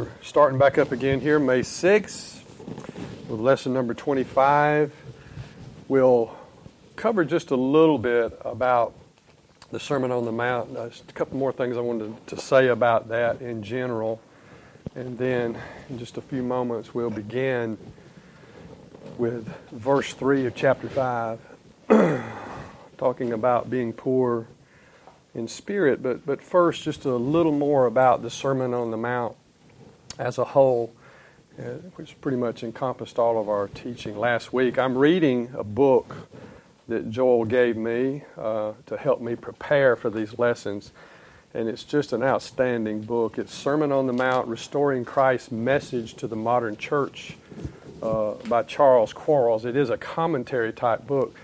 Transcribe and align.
We're 0.00 0.08
starting 0.22 0.58
back 0.58 0.78
up 0.78 0.92
again 0.92 1.20
here, 1.20 1.38
May 1.38 1.60
6th, 1.60 2.40
with 3.28 3.38
lesson 3.38 3.74
number 3.74 3.92
25. 3.92 4.90
We'll 5.88 6.34
cover 6.96 7.22
just 7.22 7.50
a 7.50 7.54
little 7.54 7.98
bit 7.98 8.40
about 8.42 8.94
the 9.70 9.78
Sermon 9.78 10.10
on 10.10 10.24
the 10.24 10.32
Mount. 10.32 10.74
Uh, 10.74 10.88
just 10.88 11.10
a 11.10 11.12
couple 11.12 11.36
more 11.36 11.52
things 11.52 11.76
I 11.76 11.80
wanted 11.80 12.26
to 12.28 12.38
say 12.38 12.68
about 12.68 13.08
that 13.08 13.42
in 13.42 13.62
general. 13.62 14.22
And 14.94 15.18
then 15.18 15.58
in 15.90 15.98
just 15.98 16.16
a 16.16 16.22
few 16.22 16.42
moments, 16.42 16.94
we'll 16.94 17.10
begin 17.10 17.76
with 19.18 19.54
verse 19.70 20.14
3 20.14 20.46
of 20.46 20.54
chapter 20.54 20.88
5, 20.88 21.40
talking 22.96 23.34
about 23.34 23.68
being 23.68 23.92
poor 23.92 24.46
in 25.34 25.46
spirit. 25.46 26.02
But, 26.02 26.24
but 26.24 26.40
first, 26.40 26.84
just 26.84 27.04
a 27.04 27.16
little 27.16 27.52
more 27.52 27.84
about 27.84 28.22
the 28.22 28.30
Sermon 28.30 28.72
on 28.72 28.90
the 28.90 28.96
Mount 28.96 29.36
as 30.20 30.36
a 30.36 30.44
whole, 30.44 30.92
which 31.96 32.20
pretty 32.20 32.36
much 32.36 32.62
encompassed 32.62 33.18
all 33.18 33.40
of 33.40 33.48
our 33.48 33.68
teaching 33.68 34.18
last 34.18 34.52
week. 34.52 34.78
I'm 34.78 34.96
reading 34.96 35.50
a 35.56 35.64
book 35.64 36.28
that 36.88 37.10
Joel 37.10 37.46
gave 37.46 37.76
me 37.76 38.24
uh, 38.36 38.72
to 38.86 38.96
help 38.98 39.22
me 39.22 39.34
prepare 39.34 39.96
for 39.96 40.10
these 40.10 40.38
lessons. 40.38 40.92
And 41.54 41.68
it's 41.68 41.84
just 41.84 42.12
an 42.12 42.22
outstanding 42.22 43.00
book. 43.00 43.38
It's 43.38 43.54
Sermon 43.54 43.90
on 43.92 44.06
the 44.06 44.12
Mount 44.12 44.46
Restoring 44.46 45.04
Christ's 45.04 45.50
Message 45.50 46.14
to 46.16 46.26
the 46.26 46.36
Modern 46.36 46.76
Church 46.76 47.36
uh, 48.02 48.34
by 48.46 48.62
Charles 48.64 49.12
Quarles. 49.12 49.64
It 49.64 49.74
is 49.74 49.88
a 49.88 49.96
commentary 49.96 50.72
type 50.72 51.06
book. 51.06 51.34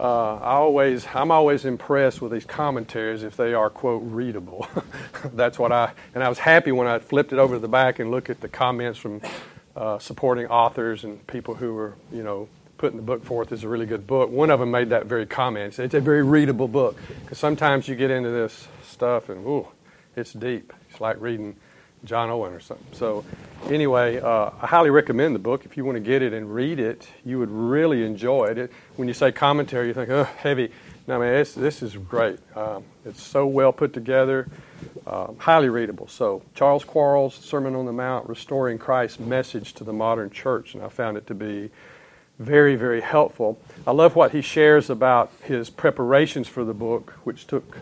Uh, 0.00 0.36
I 0.36 0.52
always, 0.52 1.06
I'm 1.12 1.30
always 1.30 1.66
impressed 1.66 2.22
with 2.22 2.32
these 2.32 2.46
commentaries 2.46 3.22
if 3.22 3.36
they 3.36 3.52
are 3.52 3.68
quote 3.68 4.02
readable. 4.02 4.66
That's 5.34 5.58
what 5.58 5.72
I, 5.72 5.92
and 6.14 6.24
I 6.24 6.30
was 6.30 6.38
happy 6.38 6.72
when 6.72 6.86
I 6.86 7.00
flipped 7.00 7.34
it 7.34 7.38
over 7.38 7.56
to 7.56 7.60
the 7.60 7.68
back 7.68 7.98
and 7.98 8.10
looked 8.10 8.30
at 8.30 8.40
the 8.40 8.48
comments 8.48 8.98
from 8.98 9.20
uh, 9.76 9.98
supporting 9.98 10.46
authors 10.46 11.04
and 11.04 11.26
people 11.26 11.54
who 11.54 11.74
were, 11.74 11.96
you 12.10 12.22
know, 12.22 12.48
putting 12.78 12.96
the 12.96 13.02
book 13.02 13.22
forth 13.22 13.52
as 13.52 13.62
a 13.62 13.68
really 13.68 13.84
good 13.84 14.06
book. 14.06 14.30
One 14.30 14.48
of 14.48 14.58
them 14.58 14.70
made 14.70 14.88
that 14.88 15.04
very 15.04 15.26
comment. 15.26 15.78
It's 15.78 15.92
a 15.92 16.00
very 16.00 16.22
readable 16.22 16.68
book 16.68 16.96
because 17.20 17.36
sometimes 17.36 17.86
you 17.86 17.94
get 17.94 18.10
into 18.10 18.30
this 18.30 18.68
stuff 18.88 19.28
and 19.28 19.46
ooh, 19.46 19.68
it's 20.16 20.32
deep. 20.32 20.72
It's 20.88 21.02
like 21.02 21.20
reading 21.20 21.56
John 22.04 22.30
Owen 22.30 22.52
or 22.52 22.60
something. 22.60 22.86
So, 22.92 23.24
anyway, 23.66 24.20
uh, 24.20 24.50
I 24.60 24.66
highly 24.66 24.90
recommend 24.90 25.34
the 25.34 25.40
book. 25.40 25.64
If 25.64 25.76
you 25.76 25.84
want 25.84 25.96
to 25.96 26.00
get 26.00 26.22
it 26.22 26.32
and 26.32 26.54
read 26.54 26.80
it, 26.80 27.08
you 27.24 27.38
would 27.38 27.50
really 27.50 28.04
enjoy 28.04 28.46
it. 28.46 28.58
it 28.58 28.72
when 28.96 29.08
you 29.08 29.14
say 29.14 29.32
commentary, 29.32 29.88
you 29.88 29.94
think, 29.94 30.10
oh, 30.10 30.24
heavy. 30.24 30.70
No, 31.06 31.18
man, 31.18 31.32
this 31.32 31.82
is 31.82 31.96
great. 31.96 32.38
Um, 32.56 32.84
it's 33.04 33.22
so 33.22 33.46
well 33.46 33.72
put 33.72 33.92
together, 33.92 34.48
um, 35.06 35.36
highly 35.38 35.68
readable. 35.68 36.08
So, 36.08 36.42
Charles 36.54 36.84
Quarles' 36.84 37.34
Sermon 37.34 37.74
on 37.74 37.86
the 37.86 37.92
Mount, 37.92 38.28
Restoring 38.28 38.78
Christ's 38.78 39.20
Message 39.20 39.74
to 39.74 39.84
the 39.84 39.92
Modern 39.92 40.30
Church, 40.30 40.74
and 40.74 40.82
I 40.82 40.88
found 40.88 41.16
it 41.16 41.26
to 41.26 41.34
be 41.34 41.70
very, 42.38 42.74
very 42.74 43.02
helpful. 43.02 43.60
I 43.86 43.90
love 43.90 44.16
what 44.16 44.32
he 44.32 44.40
shares 44.40 44.88
about 44.88 45.30
his 45.42 45.68
preparations 45.68 46.48
for 46.48 46.64
the 46.64 46.72
book, 46.72 47.12
which 47.24 47.46
took 47.46 47.76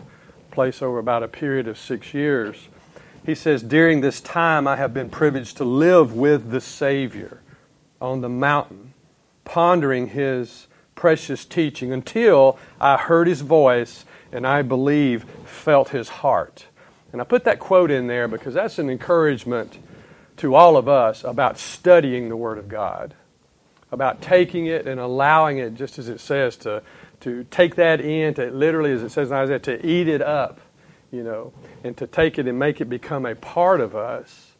place 0.51 0.81
over 0.81 0.99
about 0.99 1.23
a 1.23 1.29
period 1.29 1.67
of 1.67 1.77
six 1.77 2.13
years. 2.13 2.67
He 3.29 3.35
says, 3.35 3.61
During 3.61 4.01
this 4.01 4.21
time, 4.21 4.67
I 4.67 4.75
have 4.77 4.91
been 4.91 5.11
privileged 5.11 5.57
to 5.57 5.63
live 5.63 6.15
with 6.15 6.49
the 6.49 6.59
Savior 6.59 7.41
on 8.01 8.21
the 8.21 8.29
mountain, 8.29 8.95
pondering 9.45 10.07
his 10.07 10.65
precious 10.95 11.45
teaching 11.45 11.93
until 11.93 12.57
I 12.81 12.97
heard 12.97 13.27
his 13.27 13.41
voice 13.41 14.03
and 14.31 14.47
I 14.47 14.63
believe 14.63 15.25
felt 15.45 15.89
his 15.89 16.09
heart. 16.09 16.65
And 17.11 17.21
I 17.21 17.23
put 17.23 17.43
that 17.43 17.59
quote 17.59 17.91
in 17.91 18.07
there 18.07 18.27
because 18.27 18.55
that's 18.55 18.79
an 18.79 18.89
encouragement 18.89 19.77
to 20.37 20.55
all 20.55 20.75
of 20.75 20.87
us 20.87 21.23
about 21.23 21.59
studying 21.59 22.29
the 22.29 22.35
Word 22.35 22.57
of 22.57 22.67
God, 22.67 23.13
about 23.91 24.23
taking 24.23 24.65
it 24.65 24.87
and 24.87 24.99
allowing 24.99 25.59
it, 25.59 25.75
just 25.75 25.99
as 25.99 26.09
it 26.09 26.19
says, 26.19 26.57
to, 26.57 26.81
to 27.19 27.43
take 27.51 27.75
that 27.75 28.01
in, 28.01 28.33
to 28.33 28.49
literally, 28.49 28.91
as 28.91 29.03
it 29.03 29.11
says 29.11 29.29
in 29.29 29.37
Isaiah, 29.37 29.59
to 29.59 29.85
eat 29.85 30.07
it 30.07 30.23
up 30.23 30.59
you 31.11 31.23
know, 31.23 31.53
and 31.83 31.97
to 31.97 32.07
take 32.07 32.37
it 32.37 32.47
and 32.47 32.57
make 32.59 32.81
it 32.81 32.85
become 32.85 33.25
a 33.25 33.35
part 33.35 33.81
of 33.81 33.95
us. 33.95 34.51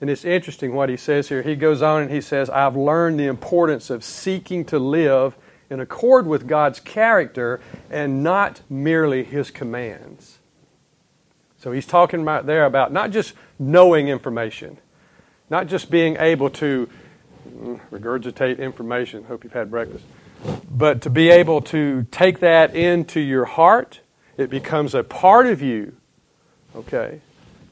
And 0.00 0.08
it's 0.08 0.24
interesting 0.24 0.74
what 0.74 0.88
he 0.88 0.96
says 0.96 1.28
here. 1.28 1.42
He 1.42 1.56
goes 1.56 1.82
on 1.82 2.02
and 2.02 2.10
he 2.10 2.22
says, 2.22 2.48
I've 2.48 2.76
learned 2.76 3.20
the 3.20 3.26
importance 3.26 3.90
of 3.90 4.02
seeking 4.02 4.64
to 4.66 4.78
live 4.78 5.36
in 5.68 5.78
accord 5.78 6.26
with 6.26 6.48
God's 6.48 6.80
character 6.80 7.60
and 7.90 8.22
not 8.22 8.62
merely 8.70 9.22
his 9.24 9.50
commands. 9.50 10.38
So 11.58 11.72
he's 11.72 11.86
talking 11.86 12.22
about 12.22 12.46
there 12.46 12.64
about 12.64 12.92
not 12.92 13.10
just 13.10 13.34
knowing 13.58 14.08
information, 14.08 14.78
not 15.50 15.66
just 15.66 15.90
being 15.90 16.16
able 16.16 16.48
to 16.50 16.88
mm, 17.46 17.80
regurgitate 17.92 18.58
information. 18.58 19.24
Hope 19.24 19.44
you've 19.44 19.52
had 19.52 19.70
breakfast. 19.70 20.04
But 20.70 21.02
to 21.02 21.10
be 21.10 21.28
able 21.28 21.60
to 21.62 22.06
take 22.10 22.40
that 22.40 22.74
into 22.74 23.20
your 23.20 23.44
heart 23.44 24.00
it 24.40 24.50
becomes 24.50 24.94
a 24.94 25.02
part 25.02 25.46
of 25.46 25.62
you, 25.62 25.96
okay? 26.74 27.20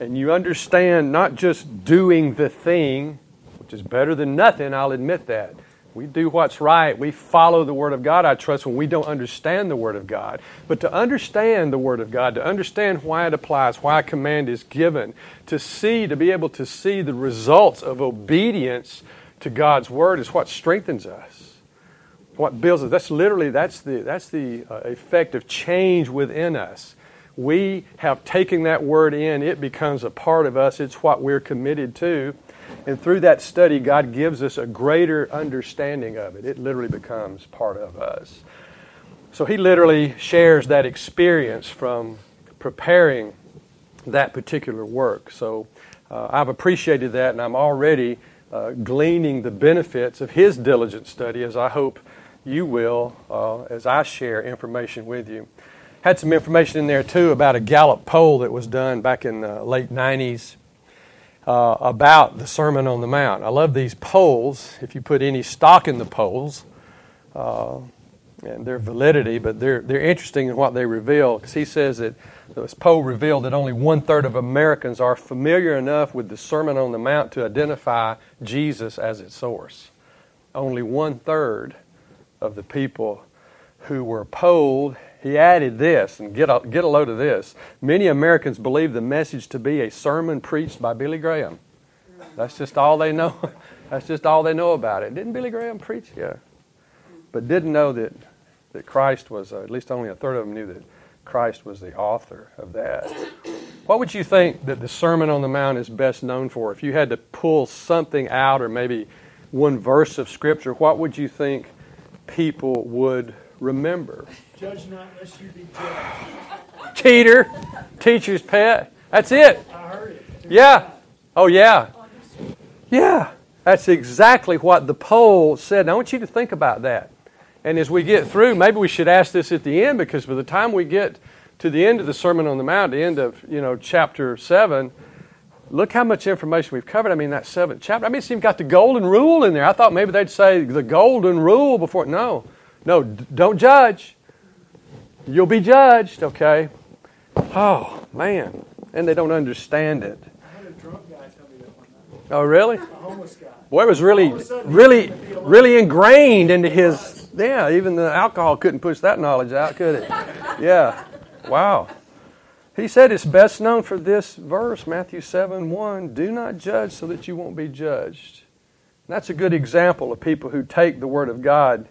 And 0.00 0.16
you 0.16 0.32
understand 0.32 1.12
not 1.12 1.34
just 1.34 1.84
doing 1.84 2.34
the 2.34 2.48
thing, 2.48 3.18
which 3.58 3.72
is 3.72 3.82
better 3.82 4.14
than 4.14 4.36
nothing, 4.36 4.74
I'll 4.74 4.92
admit 4.92 5.26
that. 5.26 5.54
We 5.94 6.06
do 6.06 6.28
what's 6.28 6.60
right. 6.60 6.96
We 6.96 7.10
follow 7.10 7.64
the 7.64 7.74
Word 7.74 7.92
of 7.92 8.02
God, 8.02 8.24
I 8.24 8.34
trust, 8.36 8.66
when 8.66 8.76
we 8.76 8.86
don't 8.86 9.06
understand 9.06 9.70
the 9.70 9.76
Word 9.76 9.96
of 9.96 10.06
God. 10.06 10.40
But 10.68 10.80
to 10.80 10.92
understand 10.92 11.72
the 11.72 11.78
Word 11.78 11.98
of 11.98 12.10
God, 12.10 12.36
to 12.36 12.44
understand 12.44 13.02
why 13.02 13.26
it 13.26 13.34
applies, 13.34 13.82
why 13.82 13.98
a 14.00 14.02
command 14.02 14.48
is 14.48 14.62
given, 14.62 15.14
to 15.46 15.58
see, 15.58 16.06
to 16.06 16.14
be 16.14 16.30
able 16.30 16.50
to 16.50 16.66
see 16.66 17.02
the 17.02 17.14
results 17.14 17.82
of 17.82 18.00
obedience 18.00 19.02
to 19.40 19.50
God's 19.50 19.90
Word 19.90 20.20
is 20.20 20.32
what 20.32 20.48
strengthens 20.48 21.06
us 21.06 21.47
what 22.38 22.60
builds 22.60 22.84
us. 22.84 22.90
That's 22.90 23.10
literally 23.10 23.50
that's 23.50 23.80
the 23.80 24.02
that's 24.02 24.28
the 24.28 24.64
uh, 24.70 24.76
effect 24.84 25.34
of 25.34 25.46
change 25.48 26.08
within 26.08 26.56
us. 26.56 26.94
We 27.36 27.84
have 27.98 28.24
taken 28.24 28.62
that 28.62 28.82
word 28.82 29.12
in; 29.12 29.42
it 29.42 29.60
becomes 29.60 30.04
a 30.04 30.10
part 30.10 30.46
of 30.46 30.56
us. 30.56 30.80
It's 30.80 31.02
what 31.02 31.20
we're 31.20 31.40
committed 31.40 31.94
to, 31.96 32.34
and 32.86 33.00
through 33.00 33.20
that 33.20 33.42
study, 33.42 33.80
God 33.80 34.12
gives 34.12 34.42
us 34.42 34.56
a 34.56 34.66
greater 34.66 35.30
understanding 35.32 36.16
of 36.16 36.36
it. 36.36 36.44
It 36.44 36.58
literally 36.58 36.88
becomes 36.88 37.46
part 37.46 37.76
of 37.76 37.98
us. 38.00 38.44
So 39.32 39.44
He 39.44 39.56
literally 39.56 40.14
shares 40.16 40.68
that 40.68 40.86
experience 40.86 41.68
from 41.68 42.18
preparing 42.60 43.34
that 44.06 44.32
particular 44.32 44.84
work. 44.84 45.30
So 45.32 45.66
uh, 46.10 46.28
I've 46.30 46.48
appreciated 46.48 47.12
that, 47.12 47.32
and 47.32 47.42
I'm 47.42 47.56
already. 47.56 48.18
Uh, 48.50 48.70
gleaning 48.70 49.42
the 49.42 49.50
benefits 49.50 50.22
of 50.22 50.30
his 50.30 50.56
diligent 50.56 51.06
study, 51.06 51.44
as 51.44 51.54
I 51.54 51.68
hope 51.68 51.98
you 52.48 52.66
will 52.66 53.16
uh, 53.30 53.64
as 53.64 53.86
I 53.86 54.02
share 54.02 54.42
information 54.42 55.06
with 55.06 55.28
you. 55.28 55.46
Had 56.02 56.18
some 56.18 56.32
information 56.32 56.80
in 56.80 56.86
there 56.86 57.02
too 57.02 57.30
about 57.30 57.56
a 57.56 57.60
Gallup 57.60 58.06
poll 58.06 58.38
that 58.40 58.52
was 58.52 58.66
done 58.66 59.00
back 59.00 59.24
in 59.24 59.42
the 59.42 59.62
late 59.62 59.92
90s 59.92 60.56
uh, 61.46 61.76
about 61.80 62.38
the 62.38 62.46
Sermon 62.46 62.86
on 62.86 63.00
the 63.00 63.06
Mount. 63.06 63.42
I 63.42 63.48
love 63.48 63.74
these 63.74 63.94
polls. 63.94 64.74
If 64.80 64.94
you 64.94 65.00
put 65.00 65.22
any 65.22 65.42
stock 65.42 65.88
in 65.88 65.98
the 65.98 66.04
polls, 66.04 66.64
uh, 67.34 67.80
and 68.42 68.64
their 68.66 68.78
validity, 68.78 69.38
but 69.38 69.58
they're, 69.58 69.80
they're 69.80 70.00
interesting 70.00 70.48
in 70.48 70.56
what 70.56 70.74
they 70.74 70.86
reveal 70.86 71.38
because 71.38 71.54
he 71.54 71.64
says 71.64 71.98
that 71.98 72.14
this 72.54 72.74
poll 72.74 73.02
revealed 73.02 73.44
that 73.44 73.52
only 73.52 73.72
one 73.72 74.00
third 74.00 74.24
of 74.24 74.34
Americans 74.34 75.00
are 75.00 75.16
familiar 75.16 75.76
enough 75.76 76.14
with 76.14 76.28
the 76.28 76.36
Sermon 76.36 76.76
on 76.76 76.92
the 76.92 76.98
Mount 76.98 77.32
to 77.32 77.44
identify 77.44 78.14
Jesus 78.42 78.98
as 78.98 79.20
its 79.20 79.34
source. 79.34 79.90
Only 80.54 80.82
one 80.82 81.18
third 81.18 81.76
of 82.40 82.54
the 82.54 82.62
people 82.62 83.24
who 83.82 84.04
were 84.04 84.24
polled, 84.24 84.96
he 85.22 85.36
added 85.36 85.78
this, 85.78 86.20
and 86.20 86.34
get 86.34 86.48
a, 86.48 86.60
get 86.68 86.84
a 86.84 86.88
load 86.88 87.08
of 87.08 87.18
this. 87.18 87.54
Many 87.80 88.06
Americans 88.06 88.58
believe 88.58 88.92
the 88.92 89.00
message 89.00 89.48
to 89.48 89.58
be 89.58 89.80
a 89.80 89.90
sermon 89.90 90.40
preached 90.40 90.80
by 90.80 90.94
Billy 90.94 91.18
Graham. 91.18 91.58
That's 92.36 92.56
just 92.58 92.78
all 92.78 92.98
they 92.98 93.12
know. 93.12 93.36
That's 93.90 94.06
just 94.06 94.26
all 94.26 94.42
they 94.42 94.54
know 94.54 94.72
about 94.72 95.02
it. 95.02 95.14
Didn't 95.14 95.32
Billy 95.32 95.50
Graham 95.50 95.78
preach? 95.78 96.10
Yeah. 96.16 96.34
But 97.32 97.48
didn't 97.48 97.72
know 97.72 97.92
that, 97.92 98.12
that 98.72 98.86
Christ 98.86 99.30
was, 99.30 99.52
uh, 99.52 99.62
at 99.62 99.70
least 99.70 99.90
only 99.90 100.08
a 100.08 100.14
third 100.14 100.36
of 100.36 100.46
them 100.46 100.54
knew 100.54 100.66
that 100.66 100.82
Christ 101.24 101.64
was 101.64 101.80
the 101.80 101.94
author 101.96 102.50
of 102.56 102.72
that. 102.72 103.10
What 103.86 103.98
would 103.98 104.14
you 104.14 104.24
think 104.24 104.66
that 104.66 104.80
the 104.80 104.88
Sermon 104.88 105.30
on 105.30 105.42
the 105.42 105.48
Mount 105.48 105.78
is 105.78 105.88
best 105.88 106.22
known 106.22 106.48
for? 106.48 106.72
If 106.72 106.82
you 106.82 106.92
had 106.92 107.10
to 107.10 107.16
pull 107.16 107.66
something 107.66 108.28
out 108.28 108.60
or 108.60 108.68
maybe 108.68 109.08
one 109.50 109.78
verse 109.78 110.18
of 110.18 110.28
Scripture, 110.28 110.74
what 110.74 110.98
would 110.98 111.16
you 111.16 111.28
think 111.28 111.66
people 112.28 112.84
would 112.84 113.34
remember. 113.60 114.26
Judge 114.58 114.86
not 114.86 115.06
lest 115.20 115.40
you 115.40 115.48
be 115.48 115.66
judged. 115.74 116.96
Cheater, 116.96 117.50
teacher's 117.98 118.42
pet. 118.42 118.92
That's 119.10 119.32
it. 119.32 119.64
I 119.72 119.88
heard 119.88 120.12
it. 120.12 120.24
Yeah. 120.48 120.90
Oh, 121.36 121.46
yeah. 121.46 121.88
Yeah. 122.90 123.32
That's 123.64 123.88
exactly 123.88 124.56
what 124.56 124.86
the 124.86 124.94
poll 124.94 125.56
said. 125.56 125.86
Now, 125.86 125.92
I 125.92 125.94
want 125.96 126.12
you 126.12 126.18
to 126.20 126.26
think 126.26 126.52
about 126.52 126.82
that. 126.82 127.10
And 127.64 127.78
as 127.78 127.90
we 127.90 128.02
get 128.02 128.28
through, 128.28 128.54
maybe 128.54 128.78
we 128.78 128.88
should 128.88 129.08
ask 129.08 129.32
this 129.32 129.52
at 129.52 129.64
the 129.64 129.84
end 129.84 129.98
because 129.98 130.26
by 130.26 130.34
the 130.34 130.42
time 130.42 130.72
we 130.72 130.84
get 130.84 131.18
to 131.58 131.68
the 131.68 131.86
end 131.86 132.00
of 132.00 132.06
the 132.06 132.14
Sermon 132.14 132.46
on 132.46 132.56
the 132.56 132.64
Mount, 132.64 132.92
the 132.92 133.02
end 133.02 133.18
of 133.18 133.44
you 133.48 133.60
know 133.60 133.76
chapter 133.76 134.36
seven, 134.36 134.92
look 135.70 135.92
how 135.92 136.04
much 136.04 136.26
information 136.26 136.74
we've 136.74 136.86
covered. 136.86 137.12
I 137.12 137.14
mean, 137.14 137.30
that 137.30 137.46
seventh 137.46 137.80
chapter. 137.82 138.06
I 138.06 138.08
mean, 138.08 138.22
see, 138.22 138.34
you've 138.34 138.42
got 138.42 138.58
the 138.58 138.64
golden 138.64 139.04
rule 139.04 139.44
in 139.44 139.54
there. 139.54 139.64
I 139.64 139.72
thought 139.72 139.92
maybe 139.92 140.10
they'd 140.12 140.30
say 140.30 140.64
the 140.64 140.82
golden 140.82 141.38
rule 141.38 141.78
before. 141.78 142.06
No, 142.06 142.44
no, 142.84 143.02
d- 143.02 143.26
don't 143.34 143.58
judge. 143.58 144.16
You'll 145.26 145.46
be 145.46 145.60
judged, 145.60 146.22
okay? 146.22 146.70
Oh, 147.36 148.06
man. 148.12 148.64
And 148.92 149.06
they 149.06 149.14
don't 149.14 149.32
understand 149.32 150.02
it. 150.02 150.18
Oh, 152.30 152.42
really? 152.42 152.78
Boy, 153.70 153.82
it 153.82 153.88
was 153.88 154.00
really, 154.00 154.32
really, 154.64 155.12
really 155.40 155.78
ingrained 155.78 156.50
into 156.50 156.68
his. 156.68 157.28
Yeah, 157.36 157.70
even 157.70 157.96
the 157.96 158.12
alcohol 158.12 158.56
couldn't 158.56 158.80
push 158.80 159.00
that 159.00 159.18
knowledge 159.18 159.52
out, 159.52 159.76
could 159.76 159.96
it? 159.96 160.08
Yeah. 160.60 161.04
Wow. 161.48 161.88
He 162.78 162.86
said 162.86 163.10
it's 163.10 163.24
best 163.24 163.60
known 163.60 163.82
for 163.82 163.98
this 163.98 164.36
verse, 164.36 164.86
Matthew 164.86 165.20
7 165.20 165.68
1. 165.68 166.14
Do 166.14 166.30
not 166.30 166.58
judge 166.58 166.92
so 166.92 167.08
that 167.08 167.26
you 167.26 167.34
won't 167.34 167.56
be 167.56 167.66
judged. 167.66 168.42
And 169.06 169.14
that's 169.14 169.28
a 169.28 169.34
good 169.34 169.52
example 169.52 170.12
of 170.12 170.20
people 170.20 170.50
who 170.50 170.62
take 170.62 171.00
the 171.00 171.08
Word 171.08 171.28
of 171.28 171.42
God 171.42 171.88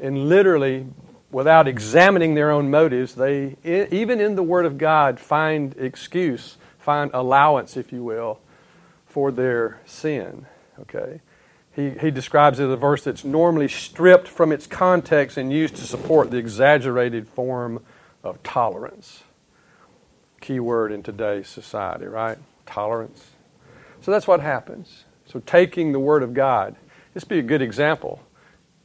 and 0.00 0.30
literally, 0.30 0.86
without 1.30 1.68
examining 1.68 2.34
their 2.34 2.50
own 2.50 2.70
motives, 2.70 3.14
they, 3.14 3.58
even 3.62 4.22
in 4.22 4.34
the 4.34 4.42
Word 4.42 4.64
of 4.64 4.78
God, 4.78 5.20
find 5.20 5.74
excuse, 5.76 6.56
find 6.78 7.10
allowance, 7.12 7.76
if 7.76 7.92
you 7.92 8.02
will, 8.02 8.40
for 9.04 9.30
their 9.30 9.82
sin. 9.84 10.46
Okay? 10.80 11.20
He, 11.76 11.90
he 11.90 12.10
describes 12.10 12.58
it 12.58 12.64
as 12.64 12.70
a 12.70 12.76
verse 12.76 13.04
that's 13.04 13.22
normally 13.22 13.68
stripped 13.68 14.28
from 14.28 14.50
its 14.50 14.66
context 14.66 15.36
and 15.36 15.52
used 15.52 15.76
to 15.76 15.82
support 15.82 16.30
the 16.30 16.38
exaggerated 16.38 17.28
form 17.28 17.84
of 18.24 18.42
tolerance. 18.42 19.24
Key 20.42 20.60
word 20.60 20.92
in 20.92 21.02
today's 21.02 21.48
society, 21.48 22.04
right? 22.04 22.36
Tolerance. 22.66 23.30
So 24.02 24.10
that's 24.10 24.26
what 24.26 24.40
happens. 24.40 25.04
So 25.26 25.40
taking 25.46 25.92
the 25.92 26.00
Word 26.00 26.22
of 26.22 26.34
God, 26.34 26.76
this 27.14 27.24
be 27.24 27.38
a 27.38 27.42
good 27.42 27.62
example 27.62 28.20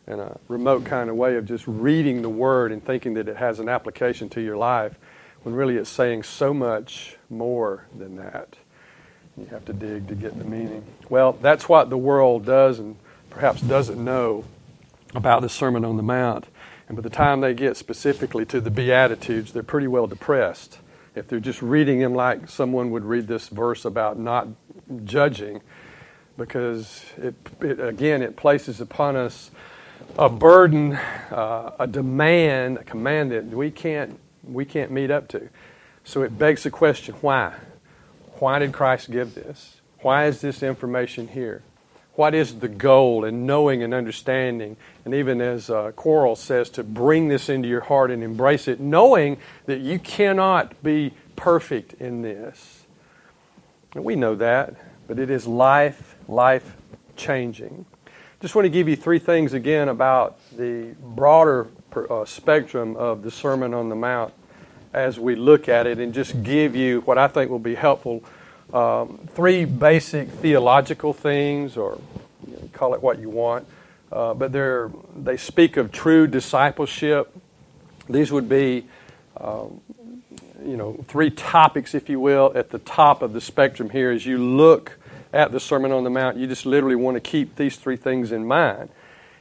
in 0.06 0.20
a 0.20 0.38
remote 0.48 0.86
kind 0.86 1.10
of 1.10 1.16
way 1.16 1.36
of 1.36 1.46
just 1.46 1.66
reading 1.68 2.22
the 2.22 2.30
Word 2.30 2.72
and 2.72 2.86
thinking 2.86 3.16
that 3.16 3.28
it 3.28 3.38
has 3.38 3.60
an 3.60 3.68
application 3.68 4.30
to 4.30 4.42
your 4.42 4.56
life 4.56 4.96
when 5.44 5.56
really 5.56 5.76
it's 5.78 5.90
saying 5.90 6.24
so 6.24 6.54
much 6.54 7.18
more 7.30 7.86
than 7.98 8.18
that. 8.18 8.56
You 9.36 9.48
have 9.48 9.66
to 9.66 9.74
dig 9.74 10.08
to 10.08 10.16
get 10.16 10.38
the 10.38 10.46
meaning. 10.46 10.86
Well, 11.10 11.34
that's 11.34 11.68
what 11.68 11.90
the 11.90 11.98
world 11.98 12.46
does 12.46 12.80
and 12.80 12.98
perhaps 13.30 13.62
doesn't 13.62 14.04
know 14.04 14.46
about 15.16 15.42
the 15.42 15.50
Sermon 15.50 15.84
on 15.84 15.98
the 15.98 16.04
Mount. 16.04 16.46
And 16.88 16.96
by 16.96 17.02
the 17.02 17.10
time 17.10 17.42
they 17.42 17.54
get 17.54 17.78
specifically 17.78 18.46
to 18.46 18.62
the 18.62 18.72
Beatitudes, 18.72 19.54
they're 19.54 19.64
pretty 19.64 19.88
well 19.88 20.08
depressed. 20.08 20.80
If 21.18 21.28
they're 21.28 21.40
just 21.40 21.62
reading 21.62 22.00
them 22.00 22.14
like 22.14 22.48
someone 22.50 22.92
would 22.92 23.04
read 23.04 23.28
this 23.28 23.50
verse 23.50 23.86
about 23.86 24.20
not 24.20 24.48
judging, 25.04 25.62
because 26.38 27.04
it, 27.18 27.34
it 27.62 27.80
again, 27.80 28.22
it 28.22 28.36
places 28.36 28.80
upon 28.80 29.16
us 29.16 29.50
a 30.18 30.30
burden, 30.30 30.94
uh, 30.94 31.72
a 31.80 31.88
demand, 31.88 32.78
a 32.78 32.84
command 32.84 33.32
that 33.32 33.46
we 33.46 33.72
can't, 33.72 34.20
we 34.44 34.64
can't 34.64 34.92
meet 34.92 35.10
up 35.10 35.28
to. 35.30 35.50
So 36.04 36.22
it 36.22 36.38
begs 36.38 36.64
the 36.64 36.72
question 36.72 37.16
why? 37.16 37.54
Why 38.40 38.60
did 38.60 38.72
Christ 38.72 39.10
give 39.10 39.34
this? 39.34 39.82
Why 40.02 40.26
is 40.28 40.42
this 40.42 40.62
information 40.62 41.30
here? 41.30 41.64
What 42.18 42.34
is 42.34 42.62
the 42.62 42.68
goal 42.68 43.26
in 43.26 43.46
knowing 43.46 43.84
and 43.84 43.94
understanding? 43.94 44.76
And 45.06 45.14
even 45.14 45.40
as 45.40 45.70
uh, 45.70 45.92
says, 46.36 46.72
to 46.72 46.84
bring 46.84 47.28
this 47.28 47.48
into 47.48 47.68
your 47.70 47.82
heart 47.82 48.10
and 48.10 48.24
embrace 48.24 48.68
it, 48.68 48.80
knowing 48.80 49.38
that 49.68 49.82
you 49.82 50.00
cannot 50.00 50.82
be 50.82 51.14
perfect 51.36 51.94
in 52.02 52.24
this. 52.24 52.88
And 53.94 54.04
we 54.04 54.16
know 54.16 54.34
that, 54.34 54.74
but 55.08 55.20
it 55.20 55.30
is 55.30 55.46
life, 55.46 56.16
life 56.28 56.76
changing. 57.18 57.86
Just 58.42 58.56
want 58.56 58.66
to 58.66 58.70
give 58.70 58.90
you 58.90 58.96
three 58.96 59.20
things 59.20 59.54
again 59.54 59.88
about 59.88 60.40
the 60.58 60.96
broader 61.00 61.68
uh, 62.10 62.26
spectrum 62.26 62.96
of 62.96 63.22
the 63.22 63.30
Sermon 63.30 63.76
on 63.76 63.90
the 63.90 63.96
Mount 63.96 64.34
as 64.92 65.20
we 65.20 65.36
look 65.36 65.70
at 65.70 65.86
it 65.86 66.00
and 66.00 66.16
just 66.16 66.42
give 66.42 66.76
you 66.76 67.02
what 67.02 67.20
I 67.20 67.28
think 67.28 67.52
will 67.52 67.60
be 67.60 67.76
helpful. 67.76 68.24
Um, 68.74 69.20
three 69.34 69.64
basic 69.64 70.30
theological 70.30 71.14
things, 71.14 71.78
or 71.78 72.00
you 72.46 72.54
know, 72.54 72.70
call 72.74 72.94
it 72.94 73.02
what 73.02 73.20
you 73.20 73.30
want, 73.30 73.66
uh, 74.12 74.34
but 74.34 74.52
they 75.16 75.38
speak 75.38 75.78
of 75.78 75.92
true 75.92 76.28
discipleship. 76.28 77.34
These 78.10 78.32
would 78.32 78.50
be, 78.50 78.86
um, 79.40 79.82
you 80.66 80.76
know, 80.76 81.04
three 81.08 81.30
topics, 81.30 81.96
if 81.96 82.10
you 82.10 82.20
will, 82.20 82.52
at 82.56 82.72
the 82.72 82.80
top 82.80 83.22
of 83.22 83.34
the 83.34 83.42
spectrum 83.42 83.90
here 83.90 84.12
as 84.12 84.26
you 84.26 84.38
look 84.38 84.98
at 85.32 85.52
the 85.52 85.60
Sermon 85.60 85.92
on 85.92 86.04
the 86.04 86.10
Mount. 86.10 86.38
You 86.38 86.48
just 86.48 86.66
literally 86.66 86.96
want 86.96 87.16
to 87.16 87.22
keep 87.22 87.56
these 87.56 87.78
three 87.78 87.98
things 87.98 88.32
in 88.32 88.46
mind. 88.46 88.90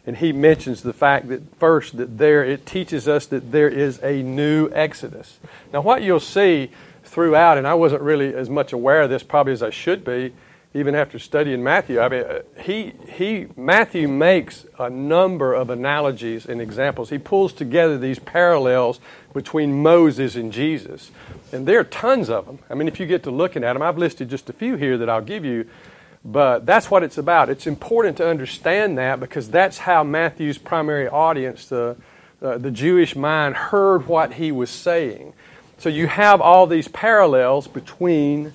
And 0.07 0.19
he 0.19 0.33
mentions 0.33 0.83
the 0.83 0.93
fact 0.93 1.29
that 1.29 1.43
first 1.59 1.97
that 1.97 2.19
there 2.19 2.45
it 2.45 2.65
teaches 2.65 3.09
us 3.09 3.27
that 3.27 3.51
there 3.51 3.69
is 3.69 4.01
a 4.05 4.23
new 4.23 4.71
Exodus. 4.73 5.39
Now 5.73 5.81
what 5.81 6.03
you'll 6.03 6.21
see 6.21 6.71
throughout, 7.07 7.57
and 7.59 7.67
I 7.67 7.75
wasn't 7.75 8.03
really 8.03 8.35
as 8.35 8.51
much 8.51 8.73
aware 8.73 9.03
of 9.03 9.11
this 9.11 9.23
probably 9.23 9.53
as 9.53 9.63
I 9.63 9.71
should 9.71 10.05
be, 10.05 10.35
even 10.75 10.95
after 10.95 11.19
studying 11.19 11.63
Matthew. 11.63 12.01
I 12.01 12.09
mean, 12.09 12.25
he 12.61 12.93
he 13.09 13.47
Matthew 13.57 14.09
makes 14.09 14.67
a 14.79 14.91
number 14.91 15.55
of 15.55 15.71
analogies 15.71 16.45
and 16.47 16.61
examples. 16.61 17.09
He 17.09 17.19
pulls 17.19 17.53
together 17.53 17.97
these 17.97 18.19
parallels 18.19 19.01
between 19.33 19.83
Moses 19.83 20.37
and 20.37 20.53
Jesus, 20.53 21.11
and 21.53 21.67
there 21.67 21.81
are 21.81 21.85
tons 21.85 22.29
of 22.29 22.47
them. 22.47 22.59
I 22.69 22.75
mean, 22.75 22.89
if 22.89 23.01
you 23.01 23.07
get 23.07 23.23
to 23.23 23.31
looking 23.31 23.65
at 23.65 23.73
them, 23.73 23.83
I've 23.83 23.99
listed 23.99 24.29
just 24.29 24.51
a 24.51 24.53
few 24.53 24.77
here 24.77 24.99
that 24.99 25.09
I'll 25.09 25.23
give 25.23 25.45
you. 25.45 25.67
But 26.27 26.67
that's 26.67 26.91
what 26.91 27.05
it's 27.05 27.19
about. 27.19 27.51
It's 27.51 27.69
important 27.69 28.17
to 28.17 28.29
understand 28.29 28.99
that 28.99 29.21
because 29.21 29.49
that's 29.49 29.79
how 29.79 30.03
Matthew's 30.03 30.59
primary 30.59 31.07
audience, 31.07 31.67
the, 31.67 31.97
uh, 32.43 32.59
the 32.59 32.73
Jewish 32.73 33.15
mind, 33.15 33.55
heard 33.55 34.09
what 34.09 34.35
he 34.35 34.51
was 34.51 34.69
saying. 34.69 35.35
So 35.79 35.89
you 35.89 36.07
have 36.07 36.41
all 36.41 36.67
these 36.67 36.89
parallels 36.89 37.69
between 37.69 38.55